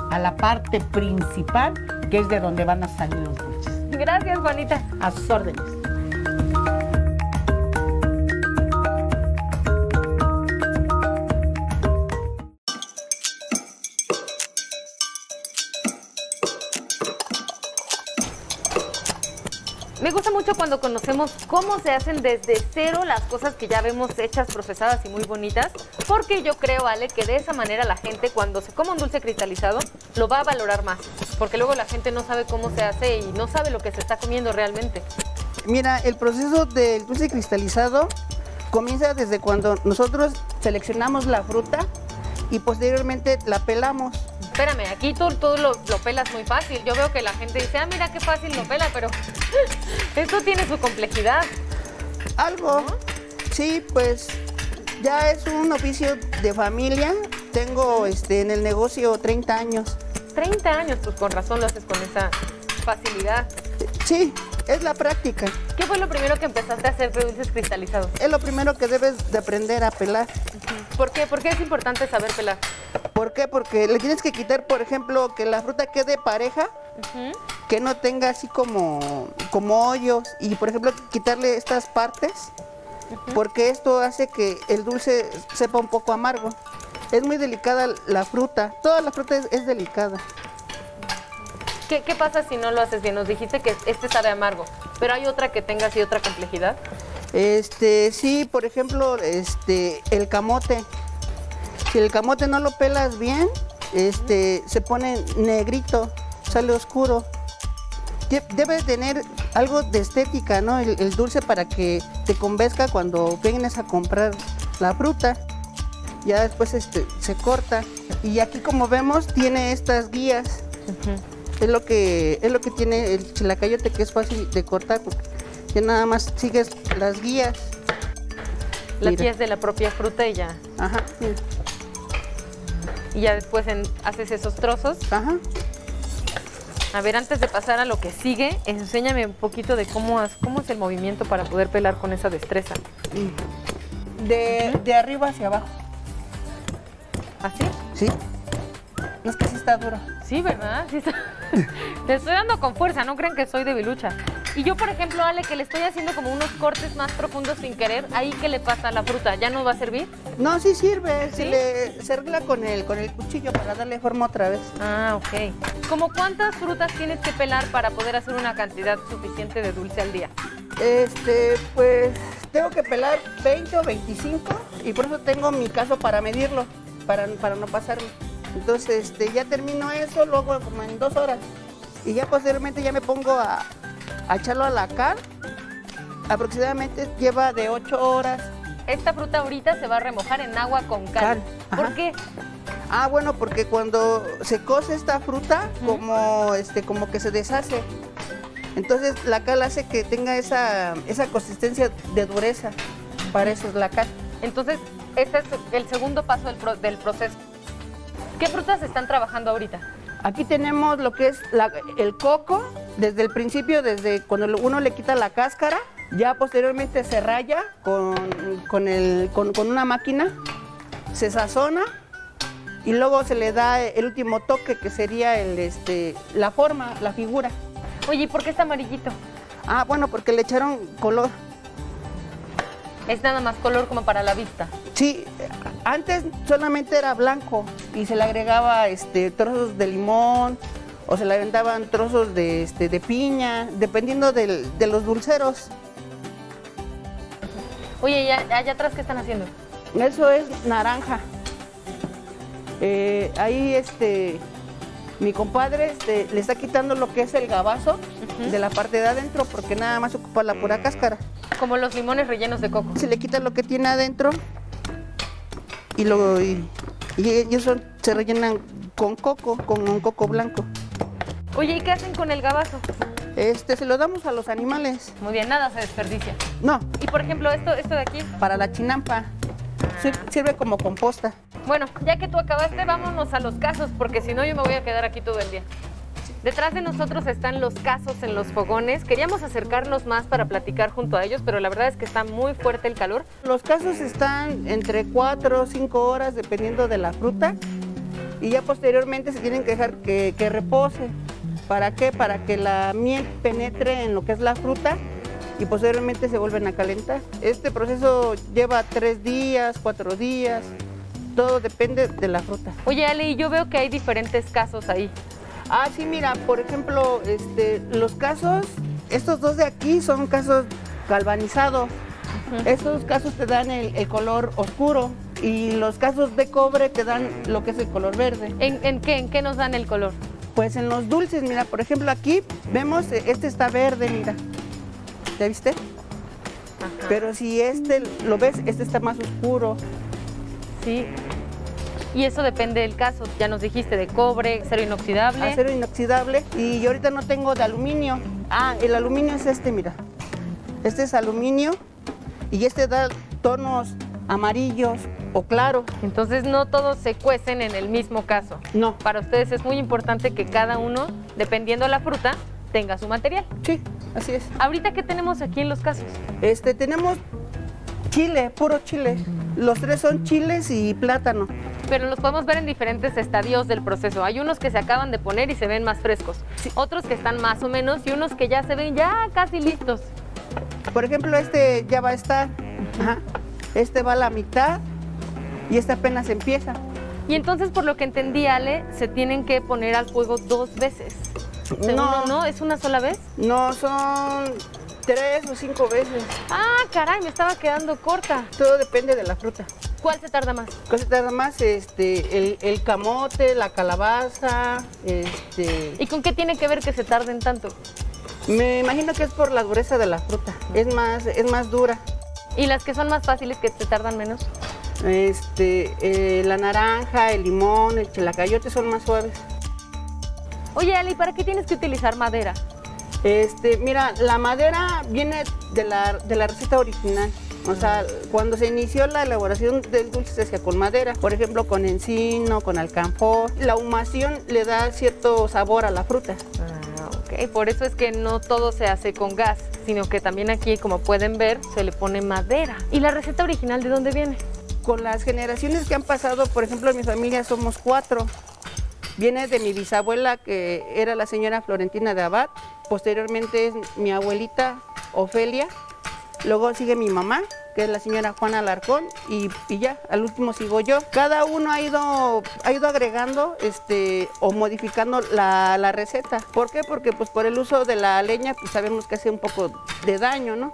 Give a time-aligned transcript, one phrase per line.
[0.09, 1.75] a la parte principal,
[2.09, 3.91] que es de donde van a salir los dulces.
[3.91, 4.81] Gracias, Juanita.
[4.99, 5.76] A sus órdenes.
[20.17, 24.47] Gusta mucho cuando conocemos cómo se hacen desde cero las cosas que ya vemos hechas,
[24.47, 25.71] procesadas y muy bonitas,
[26.07, 29.21] porque yo creo, Ale, que de esa manera la gente cuando se come un dulce
[29.21, 29.77] cristalizado
[30.15, 30.97] lo va a valorar más,
[31.37, 33.99] porque luego la gente no sabe cómo se hace y no sabe lo que se
[33.99, 35.03] está comiendo realmente.
[35.65, 38.07] Mira, el proceso del dulce cristalizado
[38.71, 41.85] comienza desde cuando nosotros seleccionamos la fruta
[42.49, 44.17] y posteriormente la pelamos.
[44.57, 46.83] Espérame, aquí tú, tú lo, lo, pelas muy fácil.
[46.83, 49.07] Yo veo que la gente dice, ah, mira qué fácil lo pela, pero
[50.15, 51.43] esto tiene su complejidad.
[52.37, 52.83] Algo,
[53.51, 54.29] sí, pues
[55.03, 57.13] ya es un oficio de familia.
[57.53, 59.95] Tengo este, en el negocio 30 años.
[60.33, 62.31] 30 años, pues con razón lo haces con esa
[62.83, 63.47] facilidad.
[64.05, 64.33] Sí,
[64.67, 65.47] es la práctica.
[65.75, 68.09] ¿Qué fue lo primero que empezaste a hacer de dulces cristalizados?
[68.19, 70.27] Es lo primero que debes de aprender a pelar.
[70.97, 71.27] ¿Por qué?
[71.27, 72.57] ¿Por qué es importante saber pelar?
[73.13, 73.47] ¿Por qué?
[73.47, 76.69] Porque le tienes que quitar, por ejemplo, que la fruta quede pareja,
[77.67, 82.31] que no tenga así como, como hoyos y, por ejemplo, quitarle estas partes,
[83.33, 86.49] porque esto hace que el dulce sepa un poco amargo.
[87.11, 90.17] Es muy delicada la fruta, toda la fruta es, es delicada.
[91.87, 93.15] ¿Qué, ¿Qué, pasa si no lo haces bien?
[93.15, 94.65] Nos dijiste que este sabe amargo,
[94.99, 96.75] pero hay otra que tenga así otra complejidad.
[97.33, 100.83] Este, sí, por ejemplo, este, el camote.
[101.91, 103.47] Si el camote no lo pelas bien,
[103.93, 106.11] este, se pone negrito,
[106.49, 107.23] sale oscuro.
[108.29, 109.21] Debe tener
[109.53, 110.79] algo de estética, ¿no?
[110.79, 114.31] El, el, dulce para que te convenzca cuando vienes a comprar
[114.81, 115.37] la fruta.
[116.25, 117.85] Ya después este, se corta.
[118.23, 120.63] Y aquí como vemos tiene estas guías.
[120.87, 121.36] Uh -huh.
[121.59, 125.23] Es lo que es lo que tiene el chilacayote que es fácil de cortar porque
[125.73, 127.57] ya nada más sigues las guías.
[129.01, 129.23] Las mira.
[129.23, 130.55] guías de la propia fruta y ya.
[130.77, 131.03] Ajá.
[131.19, 131.33] Mira.
[133.15, 134.97] Y ya después en, haces esos trozos.
[135.11, 135.37] Ajá.
[136.93, 140.61] A ver, antes de pasar a lo que sigue, enséñame un poquito de cómo, cómo
[140.61, 142.75] es el movimiento para poder pelar con esa destreza.
[144.27, 145.67] De, de arriba hacia abajo.
[147.41, 147.63] ¿Así?
[147.93, 148.07] ¿Sí?
[149.23, 149.99] Es que sí está duro.
[150.25, 150.87] Sí, ¿verdad?
[150.89, 151.13] Sí está-
[152.07, 154.09] Le estoy dando con fuerza, no creen que soy debilucha.
[154.55, 157.75] Y yo, por ejemplo, Ale, que le estoy haciendo como unos cortes más profundos sin
[157.75, 159.35] querer, ¿ahí qué le pasa a la fruta?
[159.35, 160.07] ¿Ya no va a servir?
[160.39, 161.29] No, sí sirve.
[161.29, 161.43] ¿Sí?
[161.43, 164.61] Se, le, se arregla con el, con el cuchillo para darle forma otra vez.
[164.81, 165.53] Ah, ok.
[165.87, 170.11] ¿Cómo cuántas frutas tienes que pelar para poder hacer una cantidad suficiente de dulce al
[170.11, 170.29] día?
[170.81, 172.17] Este, pues
[172.51, 174.43] tengo que pelar 20 o 25
[174.83, 176.65] y por eso tengo mi caso para medirlo,
[177.05, 178.07] para, para no pasarme.
[178.55, 181.37] Entonces, este, ya termino eso, lo hago como en dos horas.
[182.05, 183.63] Y ya posteriormente ya me pongo a,
[184.27, 185.17] a echarlo a la cal.
[186.29, 188.41] Aproximadamente lleva de 8 horas.
[188.85, 191.41] Esta fruta ahorita se va a remojar en agua con cal.
[191.69, 192.11] Cal, ¿Por qué?
[192.89, 197.81] Ah, bueno, porque cuando se cose esta fruta, como, este, como que se deshace.
[198.75, 202.71] Entonces la cal hace que tenga esa, esa consistencia de dureza.
[203.33, 204.07] Para eso es la cal.
[204.41, 204.79] Entonces,
[205.15, 207.35] este es el segundo paso del, pro- del proceso.
[208.39, 209.79] ¿Qué frutas están trabajando ahorita?
[210.23, 212.63] Aquí tenemos lo que es la- el coco,
[212.97, 215.77] desde el principio, desde cuando uno le quita la cáscara,
[216.11, 218.15] ya posteriormente se raya con,
[218.69, 220.33] con el- con- con una máquina,
[221.13, 221.81] se sazona
[222.85, 227.13] y luego se le da el último toque que sería el, este, la forma, la
[227.13, 227.49] figura.
[228.07, 229.11] Oye, ¿y por qué está amarillito?
[229.67, 231.29] Ah, bueno, porque le echaron color.
[233.07, 234.67] Es nada más color como para la vista.
[234.93, 235.25] Sí,
[235.89, 237.63] antes solamente era blanco
[237.95, 240.57] y se le agregaba este, trozos de limón
[241.07, 245.69] o se le aventaban trozos de, este, de piña, dependiendo del- de los dulceros.
[248.01, 249.45] Oye, ¿y allá atrás qué están haciendo?
[249.97, 251.19] Eso es naranja.
[252.81, 254.39] Eh, ahí este,
[255.21, 257.97] mi compadre este, le está quitando lo que es el gabazo
[258.51, 261.17] de la parte de adentro porque nada más ocupa la pura cáscara.
[261.59, 262.91] Como los limones rellenos de coco.
[262.99, 264.29] Se le quita lo que tiene adentro
[265.97, 266.65] y luego y,
[267.17, 268.59] y son- se rellenan
[268.95, 270.63] con coco, con un coco blanco.
[271.55, 272.79] Oye, ¿y qué hacen con el gabazo?
[273.35, 275.13] Este se lo damos a los animales.
[275.21, 276.35] Muy bien, nada se desperdicia.
[276.61, 278.19] No, Y por ejemplo, esto, esto de aquí.
[278.39, 279.25] para la chinampa.
[280.01, 281.33] Sir- Sirve como composta.
[281.65, 284.73] Bueno, ya que tú acabaste, vámonos a los casos, porque si no yo me voy
[284.73, 285.61] a quedar aquí todo el día.
[286.47, 289.03] Detrás de nosotros están los casos en los fogones.
[289.03, 292.53] Queríamos acercarnos más para platicar junto a ellos, pero la verdad es que está muy
[292.53, 293.25] fuerte el calor.
[293.43, 297.53] Los casos están entre 4 o 5 horas dependiendo de la fruta
[298.39, 301.09] y ya posteriormente se tienen que dejar que, que repose.
[301.67, 302.13] ¿Para qué?
[302.13, 304.95] Para que la miel penetre en lo que es la fruta
[305.59, 307.19] y posteriormente se vuelven a calentar.
[307.41, 310.63] Este proceso lleva 3 días, 4 días,
[311.35, 312.71] todo depende de la fruta.
[312.85, 315.11] Oye, Ale, yo veo que hay diferentes casos ahí.
[315.69, 318.65] Ah, sí, mira, por ejemplo, este, los casos,
[319.09, 320.65] estos dos de aquí son casos
[321.09, 321.89] galvanizados.
[322.65, 327.29] Estos casos te dan el, el color oscuro y los casos de cobre te dan
[327.47, 328.53] lo que es el color verde.
[328.59, 329.17] ¿En, en qué?
[329.17, 330.13] ¿En qué nos dan el color?
[330.55, 334.33] Pues en los dulces, mira, por ejemplo, aquí vemos, eh, este está verde, mira.
[335.39, 335.73] ¿Ya viste?
[337.09, 339.75] Pero si este lo ves, este está más oscuro.
[340.83, 341.05] Sí.
[342.17, 343.25] Y eso depende del caso.
[343.37, 345.51] Ya nos dijiste de cobre, acero inoxidable.
[345.51, 348.19] acero inoxidable y yo ahorita no tengo de aluminio.
[348.49, 349.93] Ah, el aluminio es este, mira.
[350.83, 351.73] Este es aluminio
[352.49, 353.09] y este da
[353.43, 353.93] tonos
[354.27, 354.97] amarillos
[355.33, 355.83] o claros.
[356.01, 358.59] Entonces no todos se cuecen en el mismo caso.
[358.73, 361.05] No, Para ustedes es muy importante que cada uno,
[361.35, 362.31] dependiendo de la fruta,
[362.71, 363.45] tenga su material.
[363.61, 363.79] sí,
[364.15, 364.43] así es.
[364.57, 366.05] Ahorita, ¿qué tenemos aquí en los casos?
[366.41, 367.19] Este, tenemos
[368.17, 369.15] chile, puro chile.
[369.55, 371.47] Los tres son chiles y plátano.
[371.87, 374.23] Pero los podemos ver en diferentes estadios del proceso.
[374.23, 376.37] Hay unos que se acaban de poner y se ven más frescos.
[376.73, 380.01] Otros que están más o menos y unos que ya se ven ya casi listos.
[380.93, 382.49] Por ejemplo, este ya va a estar,
[382.99, 383.19] ajá,
[383.75, 384.79] este va a la mitad
[385.69, 386.73] y este apenas empieza.
[387.27, 391.13] Y entonces, por lo que entendí, Ale, se tienen que poner al fuego dos veces.
[391.95, 392.45] No, ¿no?
[392.45, 393.19] ¿Es una sola vez?
[393.35, 394.45] No, son
[395.07, 396.23] tres o cinco veces.
[396.51, 398.45] Ah, caray, me estaba quedando corta.
[398.55, 399.65] Todo depende de la fruta.
[400.01, 400.69] ¿Cuál se tarda más?
[400.89, 401.59] ¿Qué se tarda más?
[401.61, 405.95] Este, el, el camote, la calabaza, este...
[405.97, 407.69] ¿Y con qué tiene que ver que se tarden tanto?
[408.47, 410.53] Me imagino que es por la dureza de la fruta.
[410.75, 411.97] Es más, es más dura.
[412.55, 414.45] ¿Y las que son más fáciles que se tardan menos?
[415.03, 419.33] Este, eh, la naranja, el limón, el chilacayote son más suaves.
[420.75, 422.53] Oye, Ale, ¿y para qué tienes que utilizar madera?
[423.27, 425.43] Este, mira, la madera viene
[425.73, 427.29] de la, de la receta original.
[427.67, 431.67] O sea, cuando se inició la elaboración del dulce se hacía con madera, por ejemplo,
[431.67, 433.51] con encino, con alcanfor.
[433.57, 436.37] La humación le da cierto sabor a la fruta.
[437.17, 440.77] Ok, por eso es que no todo se hace con gas, sino que también aquí,
[440.77, 442.77] como pueden ver, se le pone madera.
[442.93, 444.37] ¿Y la receta original de dónde viene?
[444.83, 448.25] Con las generaciones que han pasado, por ejemplo, en mi familia somos cuatro.
[449.17, 452.49] Viene de mi bisabuela, que era la señora Florentina de Abad.
[452.89, 454.79] Posteriormente es mi abuelita
[455.13, 455.67] Ofelia.
[456.45, 457.41] Luego sigue mi mamá,
[457.75, 460.99] que es la señora Juana Alarcón, y, y ya, al último sigo yo.
[461.11, 466.37] Cada uno ha ido, ha ido agregando este, o modificando la, la receta.
[466.53, 466.81] ¿Por qué?
[466.87, 469.71] Porque pues por el uso de la leña pues sabemos que hace un poco
[470.05, 470.71] de daño, ¿no?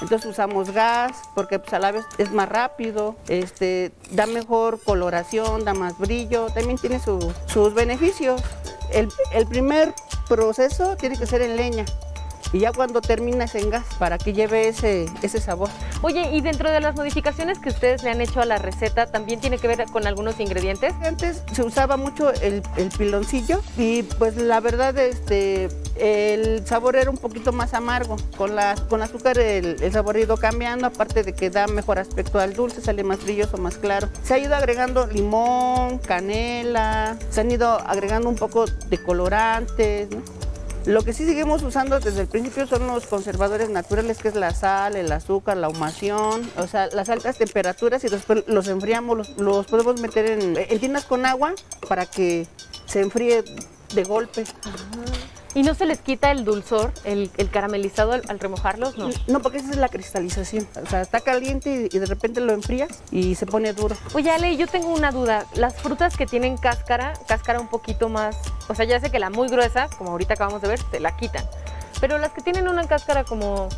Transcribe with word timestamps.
Entonces 0.00 0.30
usamos 0.30 0.70
gas 0.70 1.12
porque 1.34 1.58
pues, 1.58 1.74
a 1.74 1.78
la 1.80 1.90
vez 1.92 2.04
es 2.16 2.30
más 2.30 2.48
rápido, 2.48 3.16
este, 3.28 3.92
da 4.12 4.26
mejor 4.26 4.80
coloración, 4.82 5.64
da 5.64 5.74
más 5.74 5.98
brillo, 5.98 6.46
también 6.54 6.78
tiene 6.78 7.00
su- 7.00 7.34
sus 7.46 7.74
beneficios. 7.74 8.40
El, 8.92 9.08
el 9.32 9.46
primer 9.46 9.92
proceso 10.30 10.96
tiene 10.96 11.18
que 11.18 11.26
ser 11.26 11.42
en 11.42 11.56
leña 11.56 11.84
y 12.52 12.60
ya 12.60 12.72
cuando 12.72 13.00
terminas 13.00 13.54
en 13.54 13.70
gas 13.70 13.84
para 13.98 14.18
que 14.18 14.32
lleve 14.32 14.68
ese, 14.68 15.06
ese 15.22 15.40
sabor. 15.40 15.68
Oye, 16.02 16.30
y 16.32 16.40
dentro 16.40 16.70
de 16.70 16.80
las 16.80 16.96
modificaciones 16.96 17.58
que 17.58 17.68
ustedes 17.68 18.02
le 18.02 18.10
han 18.10 18.20
hecho 18.20 18.40
a 18.40 18.44
la 18.44 18.58
receta, 18.58 19.06
¿también 19.06 19.40
tiene 19.40 19.58
que 19.58 19.68
ver 19.68 19.84
con 19.92 20.06
algunos 20.06 20.40
ingredientes? 20.40 20.94
Antes 21.02 21.42
se 21.52 21.62
usaba 21.62 21.96
mucho 21.96 22.32
el, 22.32 22.62
el 22.76 22.88
piloncillo 22.88 23.60
y 23.76 24.02
pues 24.02 24.36
la 24.36 24.60
verdad 24.60 24.96
este, 24.98 25.68
el 25.96 26.66
sabor 26.66 26.96
era 26.96 27.10
un 27.10 27.16
poquito 27.16 27.52
más 27.52 27.74
amargo. 27.74 28.16
Con, 28.36 28.56
la, 28.56 28.74
con 28.88 29.02
azúcar 29.02 29.38
el, 29.38 29.82
el 29.82 29.92
sabor 29.92 30.16
ha 30.16 30.20
ido 30.20 30.36
cambiando, 30.36 30.86
aparte 30.86 31.22
de 31.22 31.32
que 31.34 31.50
da 31.50 31.66
mejor 31.66 31.98
aspecto 31.98 32.38
al 32.40 32.54
dulce, 32.54 32.80
sale 32.80 33.04
más 33.04 33.22
brilloso, 33.22 33.56
más 33.58 33.76
claro. 33.76 34.08
Se 34.22 34.34
ha 34.34 34.38
ido 34.38 34.54
agregando 34.54 35.06
limón, 35.06 35.98
canela, 35.98 37.16
se 37.30 37.40
han 37.40 37.50
ido 37.50 37.68
agregando 37.68 38.28
un 38.28 38.36
poco 38.36 38.64
de 38.66 39.02
colorantes. 39.02 40.10
¿no? 40.10 40.39
Lo 40.90 41.04
que 41.04 41.12
sí 41.12 41.24
seguimos 41.24 41.62
usando 41.62 42.00
desde 42.00 42.22
el 42.22 42.26
principio 42.26 42.66
son 42.66 42.88
los 42.88 43.06
conservadores 43.06 43.70
naturales, 43.70 44.18
que 44.18 44.26
es 44.26 44.34
la 44.34 44.52
sal, 44.52 44.96
el 44.96 45.12
azúcar, 45.12 45.56
la 45.56 45.68
humación, 45.68 46.50
o 46.56 46.66
sea, 46.66 46.88
las 46.88 47.08
altas 47.08 47.38
temperaturas 47.38 48.02
y 48.02 48.08
después 48.08 48.42
los 48.48 48.66
enfriamos, 48.66 49.38
los, 49.38 49.66
podemos 49.68 50.00
meter 50.00 50.26
en, 50.26 50.56
en 50.56 50.80
tinas 50.80 51.04
con 51.04 51.26
agua 51.26 51.54
para 51.88 52.06
que 52.06 52.48
se 52.86 53.02
enfríe 53.02 53.44
de 53.94 54.02
golpe. 54.02 54.42
¿Y 55.54 55.62
no 55.62 55.74
se 55.74 55.84
les 55.84 55.98
quita 55.98 56.30
el 56.30 56.44
dulzor, 56.44 56.92
el, 57.04 57.30
el 57.36 57.50
caramelizado 57.50 58.12
al, 58.12 58.22
al 58.28 58.38
remojarlos? 58.38 58.96
No. 58.96 59.10
No, 59.26 59.40
porque 59.40 59.58
esa 59.58 59.70
es 59.70 59.76
la 59.76 59.88
cristalización, 59.88 60.68
o 60.80 60.88
sea, 60.88 61.00
está 61.00 61.20
caliente 61.20 61.88
y, 61.92 61.96
y 61.96 61.98
de 61.98 62.06
repente 62.06 62.40
lo 62.40 62.52
enfrías 62.52 63.02
y 63.10 63.34
se 63.34 63.46
pone 63.46 63.72
duro. 63.72 63.96
Oye, 64.14 64.30
Ale, 64.30 64.56
yo 64.56 64.66
tengo 64.68 64.88
una 64.88 65.10
duda. 65.10 65.46
Las 65.54 65.74
frutas 65.74 66.16
que 66.16 66.26
tienen 66.26 66.56
cáscara, 66.56 67.14
cáscara 67.26 67.58
un 67.58 67.68
poquito 67.68 68.08
más, 68.08 68.36
o 68.68 68.74
sea, 68.74 68.84
ya 68.84 69.00
sé 69.00 69.10
que 69.10 69.18
la 69.18 69.30
muy 69.30 69.48
gruesa, 69.48 69.88
como 69.98 70.12
ahorita 70.12 70.34
acabamos 70.34 70.62
de 70.62 70.68
ver, 70.68 70.82
te 70.84 71.00
la 71.00 71.16
quitan. 71.16 71.44
Pero 72.00 72.18
las 72.18 72.32
que 72.32 72.40
tienen 72.42 72.68
una 72.68 72.86
cáscara 72.86 73.24
como 73.24 73.68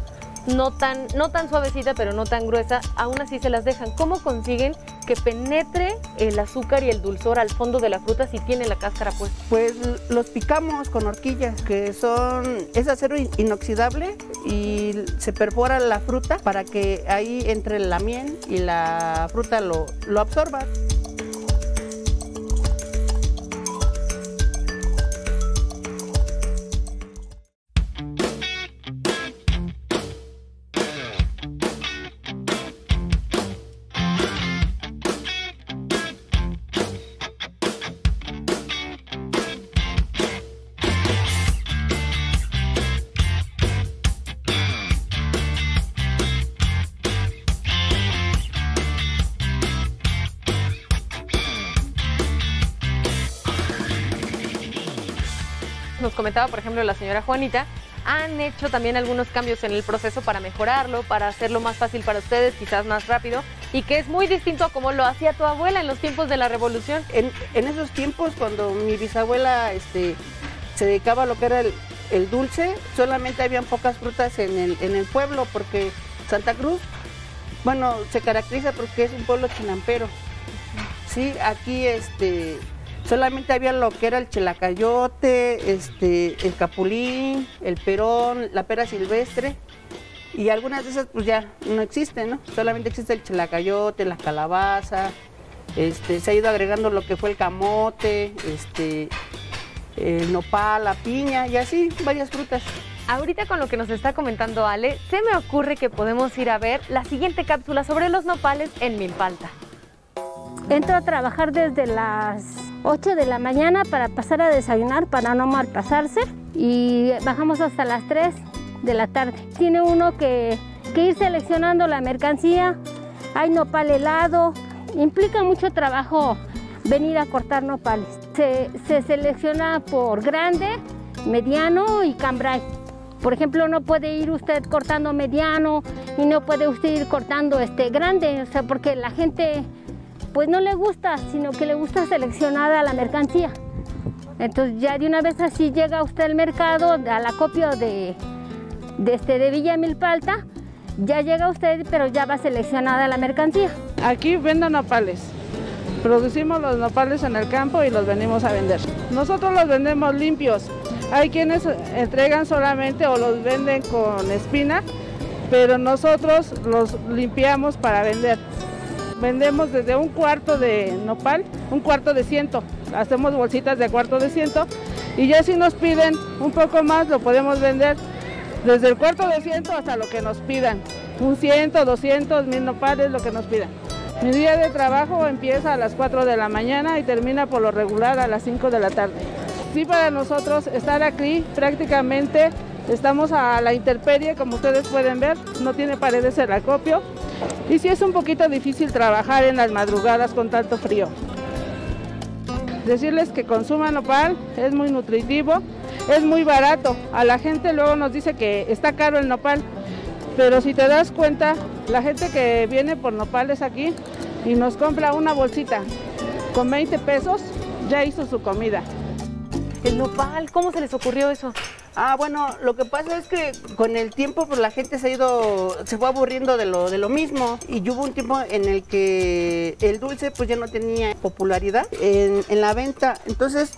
no 0.47 0.73
tan, 0.73 1.07
no 1.17 1.31
tan 1.31 1.49
suavecita, 1.49 1.95
pero 1.95 2.13
no 2.13 2.25
tan 2.25 2.47
gruesa, 2.47 2.81
aún 2.97 3.21
así 3.21 3.39
se 3.39 3.51
las 3.51 3.65
dejan. 3.65 3.91
¿Cómo 3.93 4.21
consiguen 4.23 4.75
que 5.07 5.15
penetre 5.15 5.97
el 6.19 6.39
azúcar 6.39 6.83
y 6.85 6.91
el 6.91 7.03
dulzor 7.03 7.39
al 7.39 7.51
fondo 7.51 7.79
de 7.81 7.89
la 7.89 8.01
fruta 8.01 8.27
si 8.29 8.39
tiene 8.41 8.67
la 8.67 8.77
cáscara 8.77 9.13
pues? 9.19 9.31
Pues 9.49 9.75
los 10.11 10.27
picamos 10.31 10.89
con 10.89 11.07
horquillas, 11.07 11.61
que 11.63 11.93
son, 11.93 12.59
es 12.75 12.89
acero 12.89 13.17
in- 13.17 13.31
inoxidable 13.37 14.17
y 14.47 14.93
se 15.19 15.33
perfora 15.33 15.79
la 15.81 16.01
fruta 16.01 16.39
para 16.39 16.65
que 16.65 17.05
ahí 17.09 17.43
entre 17.47 17.79
la 17.79 17.99
miel 17.99 18.39
y 18.49 18.59
la 18.59 19.29
fruta 19.31 19.61
lo, 19.61 19.87
lo 20.07 20.21
absorba. 20.21 20.67
Comentaba, 56.23 56.47
por 56.47 56.61
ejemplo, 56.61 56.85
la 56.85 56.95
señora 56.95 57.21
Juanita, 57.21 57.67
han 58.04 58.41
hecho 58.41 58.71
también 58.71 58.97
algunos 58.97 59.26
cambios 59.26 59.65
en 59.65 59.73
el 59.73 59.82
proceso 59.82 60.23
para 60.23 60.39
mejorarlo, 60.39 61.02
para 61.02 61.26
hacerlo 61.26 61.58
más 61.58 61.76
fácil 61.76 62.04
para 62.04 62.21
ustedes, 62.21 62.54
quizás 62.54 62.87
más 62.87 63.08
rápido, 63.08 63.43
y 63.73 63.82
que 63.82 63.99
es 63.99 64.06
muy 64.06 64.28
distinto 64.28 64.65
a 64.65 64.69
como 64.69 64.93
lo 64.93 65.04
hacía 65.04 65.32
tu 65.32 65.43
abuela 65.43 65.80
en 65.80 65.89
los 65.89 65.99
tiempos 65.99 66.28
de 66.28 66.37
la 66.37 66.47
revolución. 66.49 67.04
En, 67.08 67.32
en 67.54 67.67
esos 67.67 67.91
tiempos, 67.91 68.35
cuando 68.39 68.71
mi 68.71 68.97
bisabuela 68.97 69.73
este, 69.73 70.15
se 70.76 70.87
dedicaba 70.87 71.25
a 71.25 71.26
lo 71.26 71.37
que 71.37 71.47
era 71.47 71.58
el, 71.58 71.75
el 72.13 72.30
dulce, 72.30 72.73
solamente 72.97 73.43
habían 73.43 73.65
pocas 73.65 73.97
frutas 73.97 74.39
en 74.39 74.56
el, 74.56 74.78
en 74.80 74.95
el 74.95 75.06
pueblo, 75.06 75.45
porque 75.52 75.91
Santa 76.30 76.54
Cruz, 76.54 76.80
bueno, 77.65 77.97
se 78.13 78.21
caracteriza 78.21 78.71
porque 78.71 79.02
es 79.04 79.13
un 79.13 79.25
pueblo 79.25 79.49
chinampero. 79.49 80.06
Sí, 81.08 81.35
aquí 81.43 81.85
este, 81.85 82.61
solamente 83.04 83.52
había 83.52 83.73
lo 83.73 83.91
que 83.91 84.06
era 84.06 84.19
el 84.19 84.28
chelacayote, 84.28 85.73
este, 85.73 86.36
el 86.47 86.54
capulín, 86.54 87.47
el 87.62 87.75
perón, 87.76 88.49
la 88.52 88.65
pera 88.65 88.86
silvestre. 88.86 89.56
Y 90.34 90.49
algunas 90.49 90.84
de 90.84 90.91
esas 90.91 91.06
pues 91.12 91.26
ya 91.26 91.52
no 91.67 91.82
existen, 91.82 92.30
¿no? 92.30 92.38
Solamente 92.54 92.88
existe 92.88 93.12
el 93.12 93.23
chelacayote, 93.23 94.06
la 94.06 94.17
calabaza, 94.17 95.10
este, 95.76 96.21
se 96.21 96.30
ha 96.30 96.34
ido 96.34 96.49
agregando 96.49 96.91
lo 96.91 97.02
que 97.02 97.17
fue 97.17 97.30
el 97.30 97.36
camote, 97.36 98.34
este, 98.47 99.08
el 99.97 100.32
nopal, 100.32 100.84
la 100.84 100.95
piña 100.95 101.47
y 101.47 101.56
así, 101.56 101.88
varias 102.04 102.30
frutas. 102.30 102.62
Ahorita 103.08 103.47
con 103.47 103.58
lo 103.58 103.67
que 103.67 103.76
nos 103.76 103.91
está 103.91 104.12
comentando 104.12 104.67
Ale, 104.67 104.99
se 105.10 105.21
me 105.23 105.36
ocurre 105.36 105.76
que 105.76 105.91
podemos 105.91 106.36
ir 106.38 106.50
a 106.50 106.58
ver 106.58 106.80
la 106.88 107.04
siguiente 107.04 107.45
cápsula 107.45 107.84
sobre 107.84 108.08
los 108.08 108.25
nopales 108.25 108.71
en 108.80 108.99
Milpalta. 108.99 109.50
Entro 110.69 110.95
a 110.95 111.02
trabajar 111.02 111.52
desde 111.52 111.86
las 111.86 112.45
8 112.84 113.14
de 113.14 113.26
la 113.26 113.38
mañana 113.38 113.82
para 113.88 114.08
pasar 114.08 114.40
a 114.40 114.49
desayunar, 114.49 115.06
para 115.06 115.34
no 115.34 115.47
malpasarse. 115.47 116.21
Y 116.54 117.12
bajamos 117.25 117.60
hasta 117.60 117.84
las 117.84 118.06
3 118.08 118.34
de 118.82 118.95
la 118.95 119.06
tarde. 119.06 119.34
Tiene 119.56 119.82
uno 119.82 120.16
que, 120.16 120.58
que 120.95 121.06
ir 121.08 121.16
seleccionando 121.16 121.86
la 121.86 122.00
mercancía. 122.00 122.76
Hay 123.34 123.50
nopal 123.50 123.90
helado. 123.90 124.52
Implica 124.95 125.42
mucho 125.42 125.71
trabajo 125.71 126.36
venir 126.84 127.18
a 127.18 127.26
cortar 127.26 127.62
nopales. 127.62 128.06
Se, 128.34 128.71
se 128.86 129.02
selecciona 129.02 129.80
por 129.80 130.23
grande, 130.23 130.66
mediano 131.26 132.02
y 132.04 132.14
cambray. 132.14 132.60
Por 133.23 133.32
ejemplo, 133.32 133.68
no 133.68 133.82
puede 133.82 134.16
ir 134.16 134.30
usted 134.32 134.64
cortando 134.64 135.12
mediano 135.12 135.84
y 136.18 136.25
no 136.26 136.45
puede 136.45 136.66
usted 136.66 137.00
ir 137.00 137.06
cortando 137.06 137.60
este 137.60 137.90
grande, 137.90 138.42
o 138.42 138.47
sea, 138.47 138.64
porque 138.64 138.97
la 138.97 139.10
gente 139.10 139.62
pues 140.32 140.49
no 140.49 140.60
le 140.60 140.75
gusta, 140.75 141.16
sino 141.30 141.50
que 141.50 141.66
le 141.66 141.75
gusta 141.75 142.06
seleccionada 142.06 142.82
la 142.82 142.92
mercancía. 142.92 143.50
Entonces 144.38 144.80
ya 144.80 144.99
de 144.99 145.06
una 145.06 145.21
vez 145.21 145.40
así 145.40 145.71
llega 145.71 146.02
usted 146.02 146.25
al 146.25 146.34
mercado, 146.34 146.92
al 146.92 147.26
acopio 147.26 147.71
de, 147.71 148.16
de, 148.99 149.14
este, 149.14 149.38
de 149.38 149.50
Villa 149.50 149.76
Milpalta, 149.76 150.47
ya 150.99 151.21
llega 151.23 151.49
usted, 151.49 151.86
pero 151.90 152.06
ya 152.06 152.26
va 152.26 152.38
seleccionada 152.38 153.08
la 153.08 153.16
mercancía. 153.16 153.71
Aquí 154.02 154.36
vendo 154.36 154.68
nopales. 154.68 155.23
Producimos 156.02 156.60
los 156.60 156.76
nopales 156.76 157.23
en 157.23 157.36
el 157.36 157.49
campo 157.49 157.84
y 157.84 157.90
los 157.90 158.06
venimos 158.06 158.42
a 158.45 158.52
vender. 158.52 158.80
Nosotros 159.12 159.52
los 159.52 159.68
vendemos 159.68 160.14
limpios. 160.14 160.64
Hay 161.12 161.30
quienes 161.30 161.64
entregan 161.95 162.45
solamente 162.47 163.06
o 163.06 163.16
los 163.16 163.42
venden 163.45 163.82
con 163.82 164.30
espina, 164.30 164.82
pero 165.50 165.78
nosotros 165.78 166.52
los 166.64 166.97
limpiamos 167.08 167.76
para 167.76 168.02
vender. 168.02 168.38
Vendemos 169.23 169.71
desde 169.71 169.95
un 169.95 170.08
cuarto 170.08 170.58
de 170.58 170.99
nopal, 171.06 171.45
un 171.71 171.78
cuarto 171.78 172.13
de 172.13 172.25
ciento. 172.25 172.65
Hacemos 172.93 173.32
bolsitas 173.32 173.78
de 173.78 173.89
cuarto 173.89 174.19
de 174.19 174.28
ciento 174.30 174.67
y 175.17 175.28
ya 175.28 175.45
si 175.45 175.54
nos 175.54 175.75
piden 175.75 176.17
un 176.41 176.50
poco 176.50 176.82
más 176.82 177.08
lo 177.08 177.21
podemos 177.21 177.61
vender 177.61 177.97
desde 178.67 178.89
el 178.89 178.97
cuarto 178.97 179.28
de 179.28 179.41
ciento 179.41 179.71
hasta 179.71 179.97
lo 179.97 180.08
que 180.08 180.23
nos 180.23 180.39
pidan. 180.39 180.80
Un 181.21 181.37
ciento, 181.37 181.85
doscientos, 181.85 182.47
mil 182.47 182.65
nopales, 182.65 183.13
lo 183.13 183.21
que 183.21 183.30
nos 183.30 183.45
pidan. 183.45 183.69
Mi 184.23 184.32
día 184.32 184.56
de 184.56 184.71
trabajo 184.71 185.28
empieza 185.28 185.75
a 185.75 185.76
las 185.76 185.95
4 185.95 186.25
de 186.25 186.37
la 186.37 186.49
mañana 186.49 186.99
y 186.99 187.04
termina 187.04 187.47
por 187.47 187.63
lo 187.63 187.71
regular 187.71 188.19
a 188.19 188.26
las 188.26 188.43
5 188.43 188.73
de 188.73 188.80
la 188.80 188.91
tarde. 188.91 189.15
sí 189.73 189.85
para 189.85 190.11
nosotros 190.11 190.67
estar 190.67 191.04
aquí 191.04 191.45
prácticamente 191.54 192.50
estamos 192.89 193.30
a 193.30 193.61
la 193.61 193.73
intemperie, 193.73 194.35
como 194.35 194.56
ustedes 194.56 194.89
pueden 194.89 195.21
ver, 195.21 195.37
no 195.61 195.75
tiene 195.75 195.97
paredes 195.97 196.39
el 196.39 196.50
acopio. 196.50 197.02
Y 197.69 197.78
sí 197.78 197.89
es 197.89 198.02
un 198.02 198.13
poquito 198.13 198.49
difícil 198.49 198.93
trabajar 198.93 199.45
en 199.45 199.57
las 199.57 199.71
madrugadas 199.71 200.33
con 200.35 200.50
tanto 200.50 200.76
frío. 200.78 201.09
Decirles 202.87 203.31
que 203.31 203.45
consuman 203.45 203.95
nopal, 203.95 204.37
es 204.57 204.75
muy 204.75 204.91
nutritivo, 204.91 205.63
es 206.11 206.23
muy 206.25 206.43
barato. 206.45 206.97
A 207.13 207.25
la 207.25 207.39
gente 207.39 207.73
luego 207.73 207.97
nos 207.97 208.13
dice 208.13 208.35
que 208.35 208.67
está 208.69 208.95
caro 208.95 209.19
el 209.19 209.28
nopal, 209.28 209.63
pero 210.37 210.61
si 210.61 210.75
te 210.75 210.89
das 210.89 211.13
cuenta, 211.13 211.55
la 211.89 212.02
gente 212.02 212.28
que 212.31 212.67
viene 212.69 212.97
por 212.97 213.13
nopales 213.13 213.63
aquí 213.63 213.95
y 214.45 214.55
nos 214.55 214.76
compra 214.76 215.15
una 215.15 215.33
bolsita 215.33 215.83
con 216.55 216.71
20 216.71 216.99
pesos, 216.99 217.41
ya 217.89 218.05
hizo 218.05 218.26
su 218.26 218.43
comida. 218.43 218.83
El 219.85 219.99
nopal, 219.99 220.50
¿cómo 220.50 220.73
se 220.73 220.81
les 220.81 220.93
ocurrió 220.95 221.31
eso? 221.31 221.52
Ah, 221.95 222.17
bueno, 222.17 222.49
lo 222.63 222.75
que 222.75 222.87
pasa 222.87 223.19
es 223.19 223.26
que 223.26 223.52
con 223.76 223.97
el 223.97 224.15
tiempo 224.15 224.47
pues 224.47 224.59
la 224.59 224.71
gente 224.71 224.99
se 224.99 225.09
ha 225.09 225.11
ido, 225.11 225.76
se 225.85 225.99
fue 225.99 226.09
aburriendo 226.09 226.57
de 226.57 226.65
lo, 226.65 226.89
de 226.89 226.97
lo 226.97 227.11
mismo 227.11 227.59
y 227.69 227.89
hubo 227.91 228.02
un 228.02 228.15
tiempo 228.15 228.41
en 228.41 228.65
el 228.65 228.83
que 228.83 229.76
el 229.81 230.00
dulce 230.00 230.31
pues 230.31 230.49
ya 230.49 230.57
no 230.57 230.69
tenía 230.69 231.15
popularidad 231.17 231.87
en, 232.00 232.43
la 232.49 232.73
venta. 232.73 233.15
Entonces, 233.26 233.73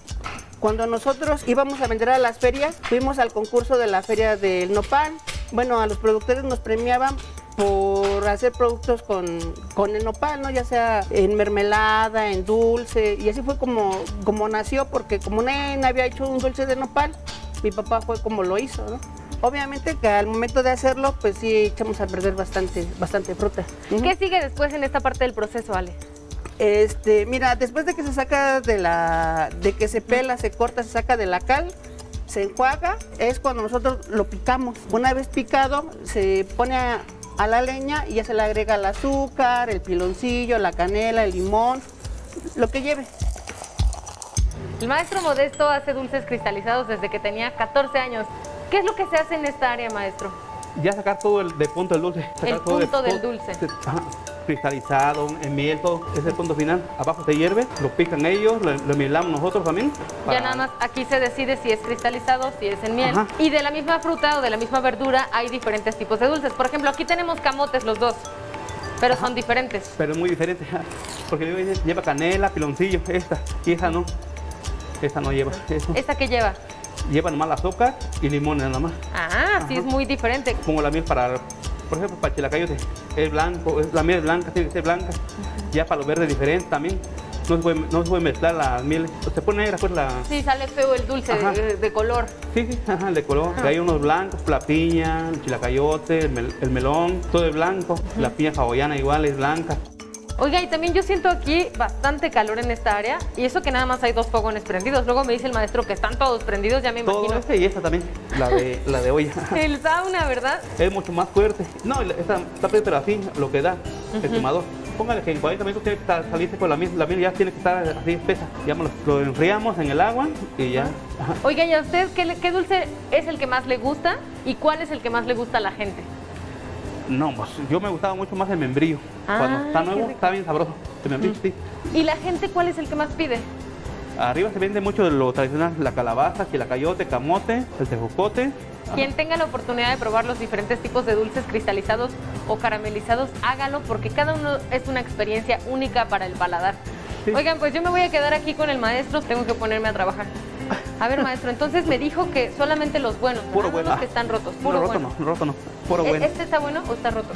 cuando 0.61 0.87
nosotros 0.87 1.43
íbamos 1.49 1.81
a 1.81 1.89
vender 1.89 2.11
a 2.11 2.19
las 2.19 2.39
ferias, 2.39 2.77
fuimos 2.83 3.19
al 3.19 3.33
concurso 3.33 3.79
de 3.79 3.89
la 3.89 4.03
feria 4.03 4.37
del 4.37 4.73
nopal. 4.73 5.13
Bueno, 5.51 5.81
a 5.81 5.87
los 5.87 5.99
productores 5.99 6.45
nos 6.45 6.61
premiaban 6.61 7.17
por 7.57 8.27
hacer 8.29 8.53
productos 8.53 9.03
con, 9.03 9.27
con, 9.75 9.95
el 9.95 10.05
nopal, 10.05 10.43
¿no? 10.43 10.51
ya 10.51 10.65
sea 10.65 11.05
en 11.11 11.35
mermelada, 11.37 12.33
en 12.33 12.45
dulce, 12.45 13.17
y 13.21 13.29
así 13.29 13.43
fue 13.43 13.59
como, 13.59 13.97
como 14.25 14.49
nació, 14.49 14.87
porque 14.87 15.21
como 15.21 15.43
nadie 15.43 15.85
había 15.85 16.07
hecho 16.07 16.29
un 16.29 16.39
dulce 16.39 16.67
de 16.67 16.75
nopal, 16.75 17.13
mi 17.65 17.73
papá 17.73 18.03
fue 18.03 18.21
como 18.21 18.43
lo 18.43 18.59
hizo, 18.59 18.85
¿no? 18.85 19.01
Obviamente 19.41 19.97
que 19.97 20.07
al 20.07 20.27
momento 20.27 20.63
de 20.63 20.71
hacerlo, 20.71 21.15
pues 21.21 21.37
sí 21.39 21.57
echamos 21.57 22.01
a 22.01 22.07
perder 22.07 22.35
bastante, 22.35 22.87
bastante 22.99 23.35
fruta. 23.35 23.65
¿Qué 23.89 24.17
sigue 24.17 24.41
después 24.41 24.73
en 24.75 24.85
esta 24.85 25.01
parte 25.01 25.25
del 25.25 25.33
proceso, 25.33 25.75
Ale? 25.75 25.93
Este, 26.59 27.27
mira, 27.27 27.57
después 27.57 27.85
de 27.87 27.95
que 27.95 28.03
se 28.03 28.13
saca 28.13 28.61
de 28.61 28.79
la, 28.79 29.51
de 29.61 29.73
que 29.73 29.89
se 29.89 30.01
pela, 30.01 30.37
se 30.37 30.51
corta, 30.51 30.83
se 30.83 30.91
saca 30.91 31.17
de 31.17 31.27
la 31.27 31.41
cal, 31.41 31.73
se 32.27 32.43
enjuaga, 32.43 32.97
es 33.19 33.41
cuando 33.41 33.63
nosotros 33.63 34.09
lo 34.09 34.25
picamos. 34.25 34.79
Una 34.93 35.13
vez 35.15 35.27
picado, 35.29 35.91
se 36.05 36.47
pone 36.57 36.77
a, 36.77 37.03
a 37.39 37.47
la 37.47 37.63
leña 37.63 38.07
y 38.07 38.15
ya 38.15 38.25
se 38.25 38.35
le 38.35 38.43
agrega 38.43 38.77
el 38.77 38.85
azúcar, 38.85 39.71
el 39.71 39.81
piloncillo, 39.81 40.59
la 40.59 40.73
canela, 40.73 41.25
el 41.25 41.33
limón, 41.33 41.81
lo 42.57 42.69
que 42.69 42.83
lleve. 42.83 43.07
El 44.81 44.89
maestro 44.89 45.23
Modesto 45.23 45.69
hace 45.69 45.93
dulces 45.93 46.25
cristalizados 46.27 46.89
desde 46.89 47.09
que 47.09 47.19
tenía 47.19 47.55
14 47.55 47.99
años. 47.99 48.27
¿Qué 48.71 48.79
es 48.79 48.85
lo 48.85 48.95
que 48.95 49.07
se 49.07 49.17
hace 49.17 49.37
en 49.37 49.45
esta 49.45 49.73
área, 49.73 49.89
maestro? 49.91 50.33
Ya 50.83 50.93
sacar 50.93 51.19
todo 51.21 51.41
el 51.41 51.57
de 51.57 51.69
punto 51.69 51.95
del 51.95 52.03
dulce. 52.03 52.29
El 52.43 52.61
todo 52.61 52.81
punto 52.81 53.03
del 53.03 53.23
dulce. 53.23 53.53
Ajá, 53.87 54.03
cristalizado, 54.47 55.29
en 55.43 55.55
miel, 55.55 55.81
todo. 55.81 56.01
Ese 56.11 56.21
es 56.21 56.27
el 56.27 56.35
punto 56.35 56.55
final. 56.57 56.83
Abajo 56.99 57.25
se 57.25 57.37
hierve, 57.37 57.67
lo 57.81 57.89
pican 57.91 58.27
ellos, 58.27 58.61
lo, 58.61 58.77
lo 58.77 58.95
mielamos 58.97 59.31
nosotros 59.31 59.65
también. 59.65 59.93
Ya 60.29 60.41
nada 60.41 60.57
más 60.57 60.71
aquí 60.81 61.05
se 61.05 61.21
decide 61.21 61.57
si 61.57 61.71
es 61.71 61.79
cristalizado, 61.79 62.53
si 62.59 62.67
es 62.67 62.83
en 62.83 62.97
miel. 62.97 63.11
Ajá. 63.11 63.29
Y 63.39 63.51
de 63.51 63.63
la 63.63 63.71
misma 63.71 64.01
fruta 64.01 64.39
o 64.39 64.43
de 64.43 64.51
la 64.51 64.57
misma 64.57 64.81
verdura 64.81 65.29
hay 65.33 65.49
diferentes 65.49 65.97
tipos 65.97 66.19
de 66.19 66.27
dulces. 66.27 66.53
Por 66.53 66.67
ejemplo, 66.67 66.91
aquí 66.91 67.05
tenemos 67.05 67.41
camotes 67.41 67.85
los 67.85 68.01
dos, 68.01 68.17
pero 69.01 69.17
son 69.17 69.37
diferentes. 69.37 69.95
Pero 69.97 70.13
es 70.13 70.19
muy 70.19 70.29
diferente. 70.29 70.67
Porque 71.31 71.75
lleva 71.85 72.03
canela, 72.03 72.51
piloncillo, 72.51 73.01
esta. 73.07 73.39
Y 73.65 73.73
esa 73.73 73.91
no. 73.91 74.05
Esta 75.03 75.21
no 75.21 75.33
lleva 75.33 75.53
eso. 75.69 75.93
¿Esta 75.95 76.15
que 76.17 76.29
lleva? 76.29 76.55
Lleva 77.11 77.31
nomás 77.31 77.47
el 77.49 77.53
azúcar 77.53 77.97
y 78.23 78.29
limón 78.31 78.59
nada 78.59 78.79
más. 78.79 78.93
Ah, 79.15 79.65
sí, 79.69 79.77
es 79.77 79.85
muy 79.85 80.05
diferente. 80.07 80.57
Como 80.65 80.81
la 80.81 80.91
miel 80.91 81.05
para, 81.05 81.35
por 81.89 81.99
ejemplo, 81.99 82.17
para 82.19 82.29
el 82.31 82.37
chilacayote. 82.37 82.77
Es 83.17 83.31
blanco, 83.31 83.81
es- 83.81 83.93
la 83.93 84.03
miel 84.03 84.19
es 84.19 84.25
blanca, 84.25 84.51
tiene 84.53 84.69
que 84.69 84.73
ser 84.75 84.83
blanca. 84.83 85.09
Ya 85.73 85.85
para 85.85 85.99
los 85.99 86.07
verdes 86.07 86.29
diferente 86.29 86.67
también. 86.71 86.99
No 87.49 87.57
se 87.57 87.63
puede, 87.63 87.81
no 87.91 88.03
se 88.05 88.09
puede 88.09 88.23
mezclar 88.23 88.55
las 88.55 88.83
mieles. 88.85 89.11
Se 89.35 89.43
pone 89.43 89.65
negra 89.65 89.77
pues 89.77 89.93
la... 89.93 90.09
Sí, 90.27 90.43
sale 90.43 90.67
feo 90.67 90.95
el 90.95 91.07
dulce 91.07 91.33
Ajá. 91.33 91.51
de, 91.53 91.77
de 91.77 91.93
color. 91.93 92.25
Sí, 92.55 92.67
sí, 92.71 92.79
ajá, 92.87 93.09
el 93.09 93.15
de 93.15 93.23
color. 93.25 93.53
Hay 93.63 93.79
unos 93.79 94.01
blancos, 94.01 94.41
la 94.47 94.61
piña, 94.61 95.29
el 95.29 95.43
chilacayote, 95.43 96.21
el, 96.21 96.31
mel- 96.31 96.55
el 96.63 96.71
melón, 96.71 97.21
todo 97.31 97.45
es 97.47 97.53
blanco. 97.53 97.97
La 98.19 98.31
piña 98.31 98.53
hawaiana 98.57 98.97
igual 98.97 99.27
es 99.27 99.37
blanca. 99.37 99.77
Oiga, 100.37 100.61
y 100.61 100.67
también 100.67 100.93
yo 100.95 101.03
siento 101.05 101.29
aquí 101.29 101.69
bastante 101.79 102.29
calor 102.29 102.59
en 102.59 102.69
esta 102.73 102.97
área 102.97 103.19
y 103.37 103.45
eso 103.45 103.63
que 103.63 103.71
nada 103.71 103.87
más 103.87 104.03
hay 104.03 104.13
dos 104.13 104.27
fogones 104.27 104.65
prendidos. 104.65 105.07
Luego 105.07 105.23
me 105.25 105.33
dice 105.33 105.47
el 105.47 105.53
maestro 105.53 105.85
que 105.85 105.93
están 105.93 106.19
todos 106.19 106.43
prendidos, 106.43 106.83
ya 106.83 106.91
me 106.93 107.05
Todo 107.05 107.21
imagino. 107.27 107.39
este 107.39 107.57
y 107.57 107.65
esta 107.65 107.81
también, 107.81 108.03
la 108.37 108.49
de, 108.49 108.81
la 108.87 109.01
de 109.01 109.11
olla. 109.13 109.33
El 109.55 109.81
sauna, 109.81 110.27
¿verdad? 110.27 110.61
es 110.77 110.93
mucho 110.93 111.13
más 111.13 111.29
fuerte. 111.29 111.65
No, 111.85 112.03
esta 112.03 112.41
está 112.55 112.69
pero 112.69 112.97
así 112.97 113.21
lo 113.39 113.51
que 113.53 113.63
da 113.63 113.77
el 114.21 114.29
quemador. 114.31 114.65
Póngale 114.99 115.23
que 115.23 115.31
en 115.33 115.41
40 115.41 115.65
minutos 115.65 115.83
tiene 115.85 115.97
que 115.99 116.03
estar, 116.03 116.25
salirse 116.31 116.57
con 116.57 116.69
la 116.69 116.77
miel, 116.77 116.97
la 116.99 117.07
miel 117.07 117.21
ya 117.21 117.33
tiene 117.33 117.51
que 117.53 117.59
estar 117.59 117.89
así 117.89 118.13
espesa. 118.13 118.47
Ya 118.67 118.75
lo, 118.75 118.91
lo 119.07 119.21
enfriamos 119.21 119.79
en 119.79 119.91
el 119.91 120.01
agua 120.01 120.29
y 120.59 120.73
ya. 120.73 120.87
Oiga, 121.45 121.65
¿y 121.65 121.73
a 121.75 121.81
usted 121.81 122.09
qué, 122.15 122.37
qué 122.41 122.51
dulce 122.51 122.87
es 123.13 123.27
el 123.29 123.39
que 123.39 123.47
más 123.47 123.67
le 123.67 123.77
gusta 123.77 124.17
y 124.45 124.55
cuál 124.55 124.81
es 124.83 124.91
el 124.91 125.01
que 125.01 125.11
más 125.11 125.27
le 125.27 125.35
gusta 125.35 125.59
a 125.59 125.61
la 125.61 125.71
gente? 125.73 126.03
No, 127.09 127.35
pues 127.35 127.51
yo 127.71 127.81
me 127.81 127.89
gustaba 127.89 128.15
mucho 128.15 128.35
más 128.35 128.49
el 128.51 128.57
membrillo. 128.59 128.99
Ah, 129.29 129.37
Cuando 129.39 129.67
está 129.67 129.83
nuevo, 129.83 130.11
está 130.11 130.31
bien 130.31 130.45
sabroso. 130.45 130.73
El 131.05 131.11
membrillo, 131.11 131.35
sí. 131.43 131.53
¿Y 131.93 132.03
la 132.03 132.17
gente 132.17 132.49
cuál 132.49 132.69
es 132.69 132.79
el 132.79 132.89
que 132.89 132.95
más 132.95 133.09
pide? 133.09 133.39
Arriba 134.19 134.49
se 134.53 134.59
vende 134.61 134.81
mucho 134.81 135.05
de 135.05 135.11
lo 135.11 135.33
tradicional, 135.33 135.75
la 135.81 135.93
calabaza, 135.93 136.47
chilacayote, 136.51 137.07
camote, 137.07 137.65
el 137.81 137.87
tejocote. 137.89 138.53
Quien 138.95 139.13
tenga 139.13 139.37
la 139.37 139.45
oportunidad 139.45 139.91
de 139.91 139.97
probar 139.97 140.25
los 140.25 140.39
diferentes 140.39 140.79
tipos 140.81 141.05
de 141.05 141.15
dulces 141.15 141.45
cristalizados 141.49 142.13
o 142.49 142.57
caramelizados, 142.57 143.29
hágalo 143.43 143.81
porque 143.81 144.11
cada 144.11 144.35
uno 144.35 144.59
es 144.71 144.87
una 144.87 145.01
experiencia 145.01 145.59
única 145.69 146.07
para 146.07 146.27
el 146.27 146.33
paladar. 146.35 146.77
Sí. 147.25 147.33
Oigan, 147.35 147.59
pues 147.59 147.75
yo 147.75 147.83
me 147.83 147.91
voy 147.91 148.03
a 148.03 148.11
quedar 148.11 148.35
aquí 148.35 148.55
con 148.55 148.71
el 148.71 148.79
maestro, 148.79 149.21
tengo 149.21 149.45
que 149.47 149.55
ponerme 149.55 149.89
a 149.89 149.93
trabajar. 149.93 150.27
A 151.01 151.09
ver, 151.09 151.23
maestro, 151.23 151.51
entonces 151.51 151.87
me 151.87 151.99
dijo 151.99 152.31
que 152.31 152.53
solamente 152.57 152.99
los 153.01 153.19
buenos, 153.21 153.43
Puro 153.53 153.71
bueno. 153.71 153.91
los 153.91 153.99
que 153.99 154.05
están 154.07 154.29
rotos, 154.29 154.55
puro 154.63 154.75
no, 154.75 154.81
roto 154.87 154.93
bueno. 155.01 155.15
no, 155.19 155.25
roto 155.27 155.47
no, 155.47 155.55
¿E- 156.05 156.09
bueno. 156.11 156.25
¿Este 156.25 156.43
está 156.43 156.59
bueno 156.59 156.83
o 156.89 156.95
está 156.95 157.11
roto? 157.11 157.33